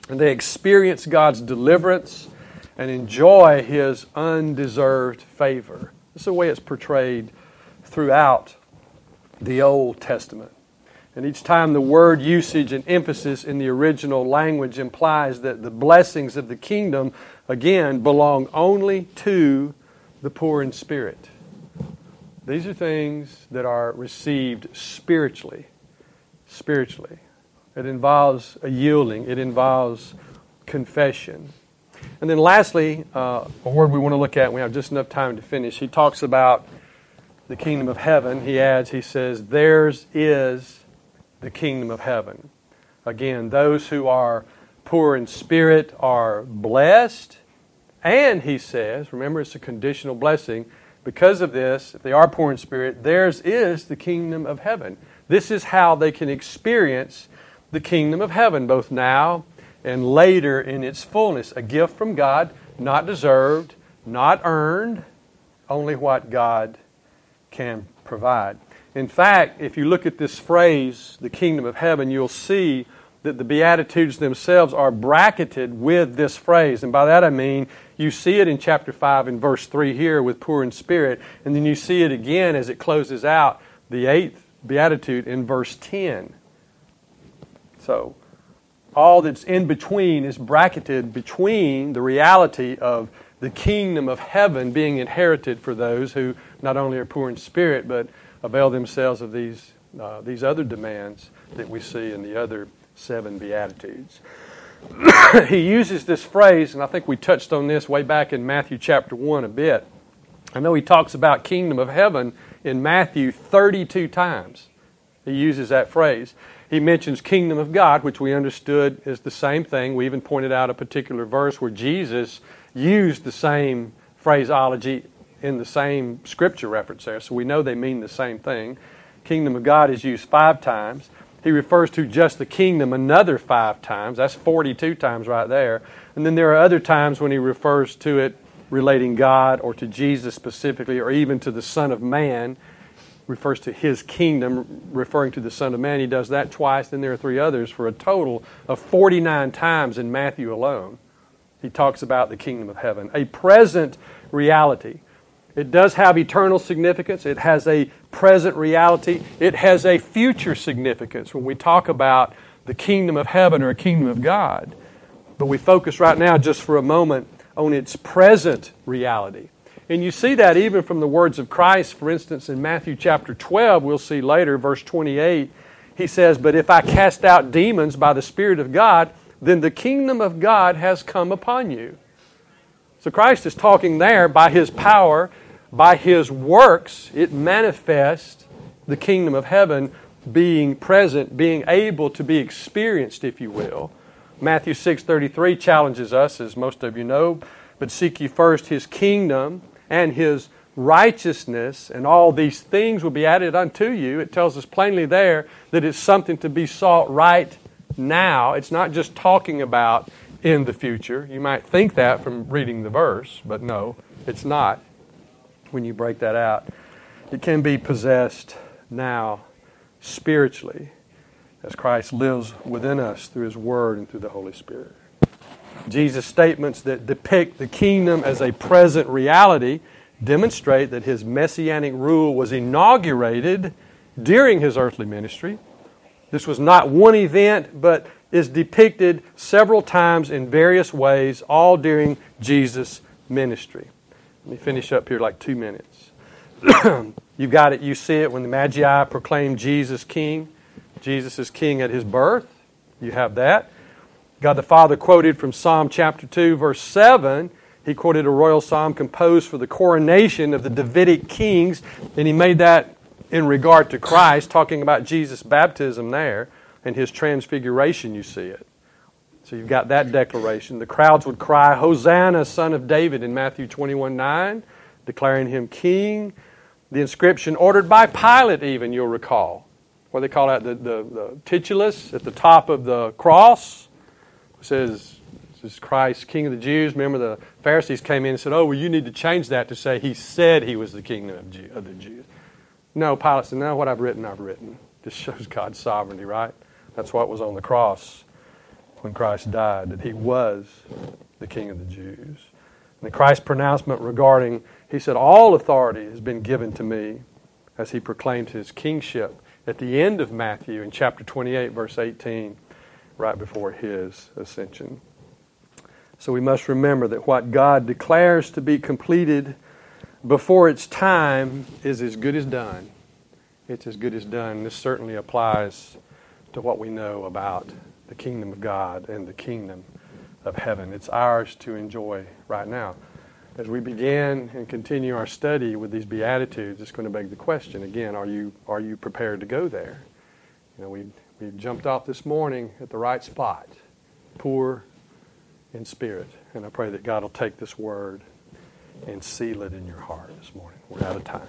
And 0.10 0.20
they 0.20 0.32
experience 0.32 1.06
God's 1.06 1.42
deliverance 1.42 2.30
and 2.78 2.92
enjoy 2.92 3.64
His 3.64 4.06
undeserved 4.16 5.22
favor. 5.22 5.92
This 6.14 6.22
is 6.22 6.26
the 6.26 6.34
way 6.34 6.50
it's 6.50 6.60
portrayed 6.60 7.32
throughout 7.84 8.56
the 9.42 9.62
Old 9.62 10.00
Testament. 10.00 10.52
And 11.16 11.26
each 11.26 11.44
time 11.44 11.74
the 11.74 11.82
word 11.82 12.22
usage 12.22 12.72
and 12.72 12.84
emphasis 12.88 13.44
in 13.44 13.58
the 13.58 13.68
original 13.70 14.24
language 14.24 14.78
implies 14.78 15.42
that 15.42 15.64
the 15.64 15.72
blessings 15.72 16.38
of 16.38 16.48
the 16.48 16.56
kingdom, 16.56 17.12
again, 17.48 18.02
belong 18.02 18.48
only 18.54 19.06
to 19.16 19.74
the 20.22 20.30
poor 20.30 20.62
in 20.62 20.72
spirit. 20.72 21.30
These 22.46 22.68
are 22.68 22.74
things 22.74 23.48
that 23.50 23.66
are 23.66 23.92
received 23.94 24.76
spiritually. 24.78 25.66
Spiritually. 26.46 27.18
It 27.76 27.86
involves 27.88 28.58
a 28.62 28.70
yielding, 28.70 29.28
it 29.28 29.38
involves 29.40 30.14
confession. 30.66 31.52
And 32.22 32.30
then, 32.30 32.38
lastly, 32.38 33.06
uh, 33.14 33.48
a 33.66 33.70
word 33.70 33.92
we 33.92 34.00
want 34.00 34.14
to 34.14 34.18
look 34.18 34.38
at, 34.38 34.52
we 34.52 34.62
have 34.62 34.74
just 34.74 34.92
enough 34.92 35.10
time 35.10 35.36
to 35.36 35.42
finish. 35.42 35.80
He 35.80 35.88
talks 35.88 36.24
about 36.24 36.68
the 37.48 37.56
kingdom 37.56 37.88
of 37.88 37.98
heaven. 37.98 38.44
He 38.46 38.60
adds, 38.60 38.90
he 38.90 39.02
says, 39.02 39.46
Theirs 39.48 40.08
is 40.14 40.84
the 41.42 41.52
kingdom 41.52 41.92
of 41.92 42.02
heaven. 42.02 42.50
Again, 43.06 43.50
those 43.50 43.90
who 43.90 44.08
are 44.08 44.46
poor 44.84 45.16
in 45.16 45.28
spirit 45.28 45.94
are 46.00 46.44
blessed 46.44 47.38
and 48.04 48.44
he 48.44 48.58
says, 48.58 49.12
remember 49.12 49.42
it's 49.42 49.56
a 49.56 49.60
conditional 49.60 50.16
blessing, 50.16 50.66
because 51.04 51.42
of 51.42 51.52
this, 51.52 51.96
if 51.96 52.04
they 52.04 52.14
are 52.14 52.28
poor 52.30 52.52
in 52.52 52.58
spirit, 52.58 53.04
theirs 53.04 53.42
is 53.42 53.86
the 53.86 53.96
kingdom 53.96 54.46
of 54.46 54.60
heaven. 54.60 54.98
This 55.28 55.52
is 55.52 55.66
how 55.66 55.96
they 55.96 56.12
can 56.12 56.30
experience 56.30 57.28
the 57.72 57.80
kingdom 57.82 58.22
of 58.22 58.32
heaven, 58.32 58.68
both 58.68 58.92
now 58.92 59.44
and 59.88 60.14
later 60.14 60.60
in 60.60 60.84
its 60.84 61.04
fullness. 61.04 61.54
A 61.56 61.62
gift 61.62 61.98
from 61.98 62.14
God, 62.14 62.54
not 62.78 63.06
deserved, 63.06 63.76
not 64.06 64.42
earned, 64.44 65.04
only 65.70 65.96
what 65.96 66.30
God 66.30 66.78
can 67.52 67.88
provide. 68.04 68.58
In 68.94 69.08
fact, 69.08 69.62
if 69.62 69.78
you 69.78 69.86
look 69.86 70.06
at 70.06 70.18
this 70.18 70.40
phrase, 70.40 71.18
the 71.22 71.30
kingdom 71.30 71.66
of 71.66 71.78
heaven, 71.78 72.12
you'll 72.12 72.28
see 72.28 72.86
that 73.24 73.38
the 73.38 73.44
Beatitudes 73.44 74.18
themselves 74.18 74.74
are 74.74 74.92
bracketed 74.92 75.80
with 75.80 76.16
this 76.16 76.38
phrase. 76.38 76.84
And 76.84 76.92
by 76.92 77.06
that 77.06 77.24
I 77.24 77.30
mean 77.30 77.68
you 77.98 78.12
see 78.12 78.40
it 78.40 78.48
in 78.48 78.58
chapter 78.58 78.92
5 78.94 79.28
and 79.28 79.42
verse 79.42 79.66
3 79.66 79.96
here 79.96 80.22
with 80.22 80.40
poor 80.40 80.64
in 80.64 80.72
spirit, 80.72 81.20
and 81.44 81.56
then 81.56 81.66
you 81.66 81.76
see 81.76 82.04
it 82.04 82.12
again 82.12 82.56
as 82.56 82.70
it 82.70 82.78
closes 82.78 83.26
out 83.26 83.62
the 83.90 84.06
eighth 84.06 84.46
Beatitude 84.66 85.28
in 85.28 85.46
verse 85.46 85.76
10. 85.80 86.34
So, 87.80 88.16
all 88.98 89.22
that's 89.22 89.44
in 89.44 89.68
between 89.68 90.26
is 90.26 90.40
bracketed 90.40 91.14
between 91.14 91.94
the 91.94 92.02
reality 92.02 92.76
of 92.82 93.08
the 93.40 93.50
kingdom 93.52 94.10
of 94.10 94.18
heaven 94.18 94.72
being 94.72 94.98
inherited 94.98 95.60
for 95.60 95.76
those 95.76 96.14
who 96.14 96.34
not 96.64 96.76
only 96.76 96.98
are 96.98 97.06
poor 97.06 97.30
in 97.30 97.38
spirit, 97.38 97.88
but 97.88 98.10
avail 98.42 98.72
themselves 98.72 99.22
of 99.22 99.32
these, 99.32 99.74
uh, 100.02 100.20
these 100.22 100.44
other 100.44 100.64
demands 100.64 101.30
that 101.54 101.70
we 101.70 101.80
see 101.80 102.12
in 102.12 102.24
the 102.24 102.36
other 102.36 102.68
seven 102.96 103.38
Beatitudes. 103.38 104.20
he 105.48 105.60
uses 105.60 106.06
this 106.06 106.24
phrase, 106.24 106.74
and 106.74 106.82
I 106.82 106.88
think 106.88 107.08
we 107.08 107.18
touched 107.18 107.54
on 107.54 107.68
this 107.68 107.88
way 107.88 108.02
back 108.02 108.34
in 108.34 108.48
Matthew 108.48 108.80
chapter 108.80 109.16
1 109.16 109.44
a 109.44 109.48
bit. 109.48 109.86
I 110.56 110.60
know 110.60 110.74
he 110.74 110.82
talks 110.82 111.14
about 111.14 111.44
kingdom 111.44 111.78
of 111.78 111.90
heaven 111.90 112.34
in 112.64 112.82
Matthew 112.82 113.32
32 113.32 114.08
times. 114.08 114.70
He 115.24 115.34
uses 115.34 115.70
that 115.70 115.88
phrase. 115.88 116.34
He 116.70 116.80
mentions 116.80 117.22
kingdom 117.22 117.58
of 117.58 117.72
God, 117.72 118.04
which 118.04 118.20
we 118.20 118.34
understood 118.34 119.02
is 119.06 119.22
the 119.22 119.32
same 119.32 119.64
thing. 119.64 119.96
We 119.96 120.06
even 120.06 120.22
pointed 120.22 120.52
out 120.52 120.70
a 120.70 120.74
particular 120.74 121.26
verse 121.26 121.62
where 121.62 121.72
Jesus 121.72 122.42
used 122.74 123.24
the 123.24 123.32
same 123.32 123.94
phraseology 124.18 125.06
in 125.42 125.58
the 125.58 125.66
same 125.66 126.20
scripture 126.26 126.68
reference 126.68 127.06
there. 127.06 127.20
So 127.20 127.36
we 127.36 127.46
know 127.46 127.62
they 127.62 127.76
mean 127.76 128.02
the 128.02 128.10
same 128.10 128.40
thing. 128.40 128.78
Kingdom 129.24 129.56
of 129.56 129.64
God 129.64 129.90
is 129.90 130.04
used 130.04 130.28
five 130.28 130.60
times. 130.60 131.10
He 131.44 131.52
refers 131.52 131.90
to 131.92 132.06
just 132.06 132.40
the 132.40 132.46
kingdom 132.46 132.92
another 132.92 133.38
five 133.38 133.82
times. 133.82 134.18
That's 134.18 134.34
42 134.34 134.96
times 134.96 135.28
right 135.28 135.48
there. 135.48 135.82
And 136.16 136.26
then 136.26 136.36
there 136.36 136.52
are 136.52 136.58
other 136.58 136.80
times 136.80 137.22
when 137.22 137.32
he 137.32 137.38
refers 137.38 137.96
to 137.98 138.20
it 138.20 138.36
relating 138.70 139.16
God 139.16 139.62
or 139.62 139.74
to 139.76 139.88
Jesus 139.88 140.36
specifically, 140.36 141.00
or 141.00 141.10
even 141.10 141.40
to 141.40 141.52
the 141.52 141.62
Son 141.62 141.92
of 141.92 142.02
Man, 142.02 142.58
refers 143.28 143.60
to 143.62 143.72
his 143.72 144.02
kingdom, 144.02 144.82
referring 144.92 145.32
to 145.34 145.42
the 145.42 145.52
Son 145.52 145.74
of 145.74 145.80
Man. 145.80 146.00
He 146.00 146.08
does 146.08 146.30
that 146.30 146.50
twice. 146.50 146.88
Then 146.88 147.02
there 147.02 147.14
are 147.14 147.18
three 147.18 147.38
others 147.38 147.70
for 147.70 147.88
a 147.88 147.92
total 147.92 148.44
of 148.68 148.80
49 148.80 149.52
times 149.52 149.98
in 149.98 150.12
Matthew 150.12 150.54
alone. 150.54 150.98
He 151.62 151.70
talks 151.70 152.02
about 152.02 152.30
the 152.30 152.38
kingdom 152.38 152.70
of 152.70 152.78
heaven, 152.78 153.10
a 153.14 153.26
present 153.26 153.98
reality. 154.32 155.00
It 155.56 155.72
does 155.72 155.96
have 155.96 156.18
eternal 156.18 156.60
significance. 156.60 157.26
It 157.26 157.40
has 157.40 157.68
a 157.68 157.86
present 158.12 158.56
reality. 158.56 159.24
It 159.40 159.56
has 159.56 159.86
a 159.86 159.98
future 159.98 160.54
significance 160.54 161.34
when 161.34 161.44
we 161.44 161.56
talk 161.56 161.90
about 161.90 162.34
the 162.66 162.76
kingdom 162.76 163.18
of 163.18 163.28
heaven 163.28 163.64
or 163.64 163.70
a 163.70 163.76
kingdom 163.76 164.08
of 164.08 164.22
God. 164.22 164.76
But 165.40 165.48
we 165.48 165.58
focus 165.58 166.00
right 166.00 166.18
now, 166.18 166.38
just 166.38 166.62
for 166.62 166.78
a 166.78 166.82
moment, 166.84 167.28
on 167.56 167.74
its 167.74 167.96
present 167.96 168.72
reality. 168.86 169.50
And 169.90 170.04
you 170.04 170.12
see 170.12 170.36
that 170.36 170.58
even 170.58 170.84
from 170.84 171.00
the 171.00 171.08
words 171.08 171.40
of 171.40 171.50
Christ, 171.50 171.94
for 171.94 172.10
instance, 172.10 172.50
in 172.50 172.62
Matthew 172.62 172.96
chapter 172.96 173.34
12, 173.34 173.84
we'll 173.84 173.98
see 173.98 174.20
later, 174.22 174.58
verse 174.58 174.84
28, 174.84 175.52
he 175.96 176.08
says, 176.08 176.38
But 176.38 176.56
if 176.56 176.70
I 176.70 176.82
cast 176.82 177.24
out 177.24 177.52
demons 177.52 177.96
by 177.96 178.14
the 178.14 178.22
Spirit 178.22 178.60
of 178.60 178.72
God, 178.72 179.12
then 179.42 179.62
the 179.62 179.72
kingdom 179.72 180.20
of 180.20 180.40
God 180.40 180.76
has 180.76 181.04
come 181.04 181.32
upon 181.32 181.72
you. 181.72 181.98
So 183.00 183.12
Christ 183.12 183.46
is 183.46 183.56
talking 183.56 183.98
there 183.98 184.28
by 184.28 184.50
his 184.50 184.70
power 184.70 185.30
by 185.72 185.96
his 185.96 186.32
works, 186.32 187.12
it 187.14 187.32
manifests 187.32 188.46
the 188.88 188.98
kingdom 188.98 189.34
of 189.34 189.46
heaven 189.46 189.92
being 190.32 190.76
present, 190.76 191.36
being 191.36 191.64
able 191.68 192.10
to 192.10 192.24
be 192.24 192.38
experienced, 192.38 193.24
if 193.24 193.42
you 193.42 193.52
will. 193.52 193.92
Matthew 194.40 194.74
6:33 194.74 195.56
challenges 195.56 196.14
us, 196.14 196.40
as 196.40 196.56
most 196.56 196.84
of 196.84 196.98
you 196.98 197.04
know, 197.04 197.40
but 197.80 197.92
seek 197.92 198.20
ye 198.22 198.28
first 198.28 198.68
his 198.68 198.86
kingdom 198.86 199.62
and 199.90 200.14
his 200.14 200.50
righteousness, 200.76 201.90
and 201.90 202.06
all 202.06 202.32
these 202.32 202.62
things 202.62 203.04
will 203.04 203.12
be 203.12 203.26
added 203.26 203.56
unto 203.56 203.90
you. 203.90 204.20
It 204.20 204.32
tells 204.32 204.58
us 204.58 204.66
plainly 204.66 205.06
there 205.06 205.48
that 205.72 205.84
it's 205.84 205.98
something 205.98 206.38
to 206.38 206.50
be 206.50 206.68
sought 206.68 207.10
right 207.12 207.58
now. 207.98 208.54
It's 208.54 208.72
not 208.72 208.92
just 208.92 209.16
talking 209.16 209.62
about 209.62 210.10
in 210.44 210.66
the 210.66 210.74
future. 210.74 211.28
You 211.32 211.40
might 211.40 211.66
think 211.66 211.96
that 211.96 212.24
from 212.24 212.48
reading 212.50 212.84
the 212.84 212.90
verse, 212.90 213.42
but 213.44 213.62
no, 213.62 213.96
it's 214.28 214.46
not 214.46 214.82
when 215.72 215.84
you 215.84 215.94
break 215.94 216.20
that 216.20 216.36
out. 216.36 216.68
It 217.32 217.42
can 217.42 217.62
be 217.62 217.78
possessed 217.78 218.56
now 218.90 219.42
spiritually 220.00 220.92
as 221.64 221.76
Christ 221.76 222.14
lives 222.14 222.54
within 222.64 223.00
us 223.00 223.28
through 223.28 223.46
His 223.46 223.58
Word 223.58 223.98
and 223.98 224.10
through 224.10 224.22
the 224.22 224.30
Holy 224.30 224.54
Spirit. 224.54 224.96
Jesus' 225.90 226.26
statements 226.26 226.82
that 226.82 227.06
depict 227.06 227.58
the 227.58 227.68
kingdom 227.68 228.24
as 228.24 228.42
a 228.42 228.52
present 228.52 229.08
reality 229.10 229.82
demonstrate 230.24 230.92
that 230.92 231.04
His 231.04 231.24
messianic 231.24 231.94
rule 231.94 232.36
was 232.36 232.52
inaugurated 232.52 233.74
during 234.22 234.60
His 234.62 234.78
earthly 234.78 235.06
ministry 235.06 235.60
This 236.32 236.48
was 236.48 236.60
not 236.60 236.90
one 236.90 237.16
event, 237.16 237.80
but 237.80 238.08
is 238.32 238.50
depicted 238.50 239.24
several 239.36 239.82
times 239.82 240.30
in 240.30 240.50
various 240.50 240.94
ways, 240.94 241.42
all 241.44 241.78
during 241.78 242.18
Jesus' 242.40 243.02
ministry. 243.30 243.88
Let 244.46 244.52
me 244.52 244.58
finish 244.58 244.92
up 244.92 245.08
here 245.08 245.20
like 245.20 245.40
two 245.40 245.56
minutes. 245.56 246.12
You've 247.38 247.52
got 247.52 247.74
it, 247.74 247.82
you 247.82 247.96
see 247.96 248.16
it 248.16 248.32
when 248.32 248.42
the 248.44 248.50
Magi 248.50 249.04
proclaim 249.06 249.56
Jesus 249.56 250.04
king. 250.04 250.50
Jesus 251.02 251.38
is 251.38 251.50
king 251.50 251.82
at 251.82 251.92
his 251.92 252.04
birth. 252.04 252.48
You 253.00 253.12
have 253.12 253.36
that. 253.36 253.72
God 254.40 254.54
the 254.54 254.64
Father 254.64 254.96
quoted 254.96 255.40
from 255.40 255.52
Psalm 255.52 255.90
chapter 255.90 256.28
2, 256.28 256.58
verse 256.58 256.80
7. 256.80 257.50
He 257.84 257.96
quoted 257.96 258.28
a 258.28 258.30
royal 258.30 258.62
psalm 258.62 258.94
composed 258.94 259.50
for 259.50 259.58
the 259.58 259.66
coronation 259.66 260.54
of 260.54 260.62
the 260.62 260.70
Davidic 260.70 261.28
kings, 261.28 261.82
and 262.16 262.28
he 262.28 262.34
made 262.34 262.60
that 262.60 262.96
in 263.32 263.48
regard 263.48 263.90
to 263.90 264.00
Christ, 264.00 264.52
talking 264.52 264.84
about 264.84 265.06
Jesus' 265.06 265.42
baptism 265.42 266.12
there 266.12 266.50
and 266.86 266.96
his 266.96 267.10
transfiguration, 267.10 268.14
you 268.14 268.22
see 268.22 268.44
it. 268.44 268.68
So 269.44 269.56
you've 269.56 269.68
got 269.68 269.88
that 269.88 270.12
declaration. 270.12 270.78
The 270.78 270.86
crowds 270.86 271.26
would 271.26 271.40
cry, 271.40 271.76
Hosanna, 271.76 272.46
son 272.46 272.74
of 272.74 272.88
David, 272.88 273.24
in 273.24 273.34
Matthew 273.34 273.66
21 273.66 274.16
9, 274.16 274.64
declaring 275.06 275.48
him 275.50 275.68
king. 275.68 276.34
The 276.92 277.02
inscription 277.02 277.56
ordered 277.56 277.90
by 277.90 278.06
Pilate, 278.06 278.62
even, 278.62 278.94
you'll 278.94 279.08
recall. 279.08 279.68
What 280.12 280.20
they 280.20 280.28
call 280.28 280.48
that, 280.48 280.64
the, 280.64 280.76
the, 280.76 281.04
the 281.04 281.40
titulus 281.46 282.14
at 282.14 282.24
the 282.24 282.32
top 282.32 282.70
of 282.70 282.84
the 282.84 283.12
cross. 283.14 283.87
Says, 284.68 285.18
is 285.64 285.80
Christ, 285.80 286.28
King 286.28 286.48
of 286.48 286.52
the 286.52 286.58
Jews. 286.58 286.94
Remember, 286.94 287.18
the 287.18 287.38
Pharisees 287.62 288.02
came 288.02 288.26
in 288.26 288.32
and 288.32 288.40
said, 288.40 288.54
Oh, 288.54 288.66
well, 288.66 288.78
you 288.78 288.90
need 288.90 289.06
to 289.06 289.12
change 289.12 289.50
that 289.50 289.68
to 289.70 289.76
say 289.76 290.00
he 290.00 290.14
said 290.14 290.64
he 290.64 290.76
was 290.76 290.94
the 290.94 291.02
King 291.02 291.30
of, 291.30 291.50
Jew, 291.50 291.70
of 291.74 291.86
the 291.86 291.94
Jews. 291.94 292.26
No, 292.96 293.16
Pilate 293.16 293.46
said, 293.46 293.60
No, 293.60 293.76
what 293.76 293.88
I've 293.88 294.00
written, 294.00 294.26
I've 294.26 294.40
written. 294.40 294.80
This 295.04 295.14
shows 295.14 295.48
God's 295.48 295.80
sovereignty, 295.80 296.26
right? 296.26 296.54
That's 296.96 297.14
what 297.14 297.30
was 297.30 297.42
on 297.42 297.54
the 297.54 297.62
cross 297.62 298.24
when 299.02 299.14
Christ 299.14 299.52
died, 299.52 299.90
that 299.92 300.02
he 300.02 300.14
was 300.14 300.66
the 301.40 301.48
King 301.48 301.70
of 301.70 301.80
the 301.80 301.86
Jews. 301.86 302.38
And 303.00 303.04
the 303.04 303.12
Christ 303.12 303.46
pronouncement 303.46 304.02
regarding, 304.02 304.64
he 304.90 305.00
said, 305.00 305.16
All 305.16 305.54
authority 305.54 306.06
has 306.06 306.22
been 306.22 306.42
given 306.42 306.72
to 306.74 306.84
me 306.84 307.22
as 307.78 307.92
he 307.92 308.00
proclaimed 308.00 308.50
his 308.50 308.72
kingship 308.72 309.42
at 309.68 309.78
the 309.78 310.02
end 310.02 310.20
of 310.20 310.32
Matthew 310.32 310.82
in 310.82 310.92
chapter 310.92 311.24
28, 311.24 311.72
verse 311.72 311.98
18, 311.98 312.58
right 313.18 313.38
before 313.38 313.72
his 313.72 314.30
ascension. 314.36 315.02
So 316.20 316.32
we 316.32 316.40
must 316.42 316.68
remember 316.68 317.08
that 317.10 317.28
what 317.28 317.52
God 317.52 317.86
declares 317.86 318.50
to 318.52 318.62
be 318.62 318.80
completed 318.80 319.56
before 320.26 320.68
its 320.68 320.88
time 320.88 321.66
is 321.84 322.02
as 322.02 322.16
good 322.16 322.36
as 322.36 322.46
done. 322.46 322.90
It's 323.68 323.86
as 323.86 323.98
good 323.98 324.14
as 324.14 324.26
done. 324.26 324.64
This 324.64 324.76
certainly 324.76 325.16
applies 325.16 325.98
to 326.54 326.62
what 326.62 326.80
we 326.80 326.90
know 326.90 327.26
about 327.26 327.70
the 328.08 328.16
kingdom 328.16 328.52
of 328.52 328.60
God 328.60 329.10
and 329.10 329.28
the 329.28 329.34
kingdom 329.34 329.84
of 330.44 330.56
heaven. 330.56 330.94
It's 330.94 331.10
ours 331.10 331.56
to 331.56 331.76
enjoy 331.76 332.26
right 332.48 332.68
now. 332.68 332.96
As 333.58 333.68
we 333.68 333.80
begin 333.80 334.50
and 334.54 334.70
continue 334.70 335.16
our 335.16 335.28
study 335.28 335.76
with 335.76 335.92
these 335.92 336.06
Beatitudes, 336.06 336.80
it's 336.80 336.92
going 336.92 337.06
to 337.06 337.10
beg 337.10 337.30
the 337.30 337.36
question 337.36 337.84
again 337.84 338.16
are 338.16 338.26
you, 338.26 338.54
are 338.68 338.80
you 338.80 338.96
prepared 338.96 339.40
to 339.42 339.46
go 339.46 339.68
there? 339.68 340.04
You 340.78 340.84
know, 340.84 340.90
we, 340.90 341.06
we 341.40 341.52
jumped 341.52 341.86
off 341.86 342.06
this 342.06 342.26
morning 342.26 342.72
at 342.80 342.90
the 342.90 342.98
right 342.98 343.24
spot, 343.24 343.68
poor 344.38 344.84
in 345.74 345.86
spirit. 345.86 346.30
And 346.54 346.66
I 346.66 346.70
pray 346.70 346.90
that 346.90 347.04
God 347.04 347.24
will 347.24 347.30
take 347.30 347.58
this 347.58 347.78
word 347.78 348.22
and 349.06 349.24
seal 349.24 349.62
it 349.62 349.74
in 349.74 349.86
your 349.86 350.00
heart 350.00 350.32
this 350.40 350.56
morning. 350.56 350.80
We're 350.90 351.04
out 351.04 351.16
of 351.16 351.24
time. 351.24 351.48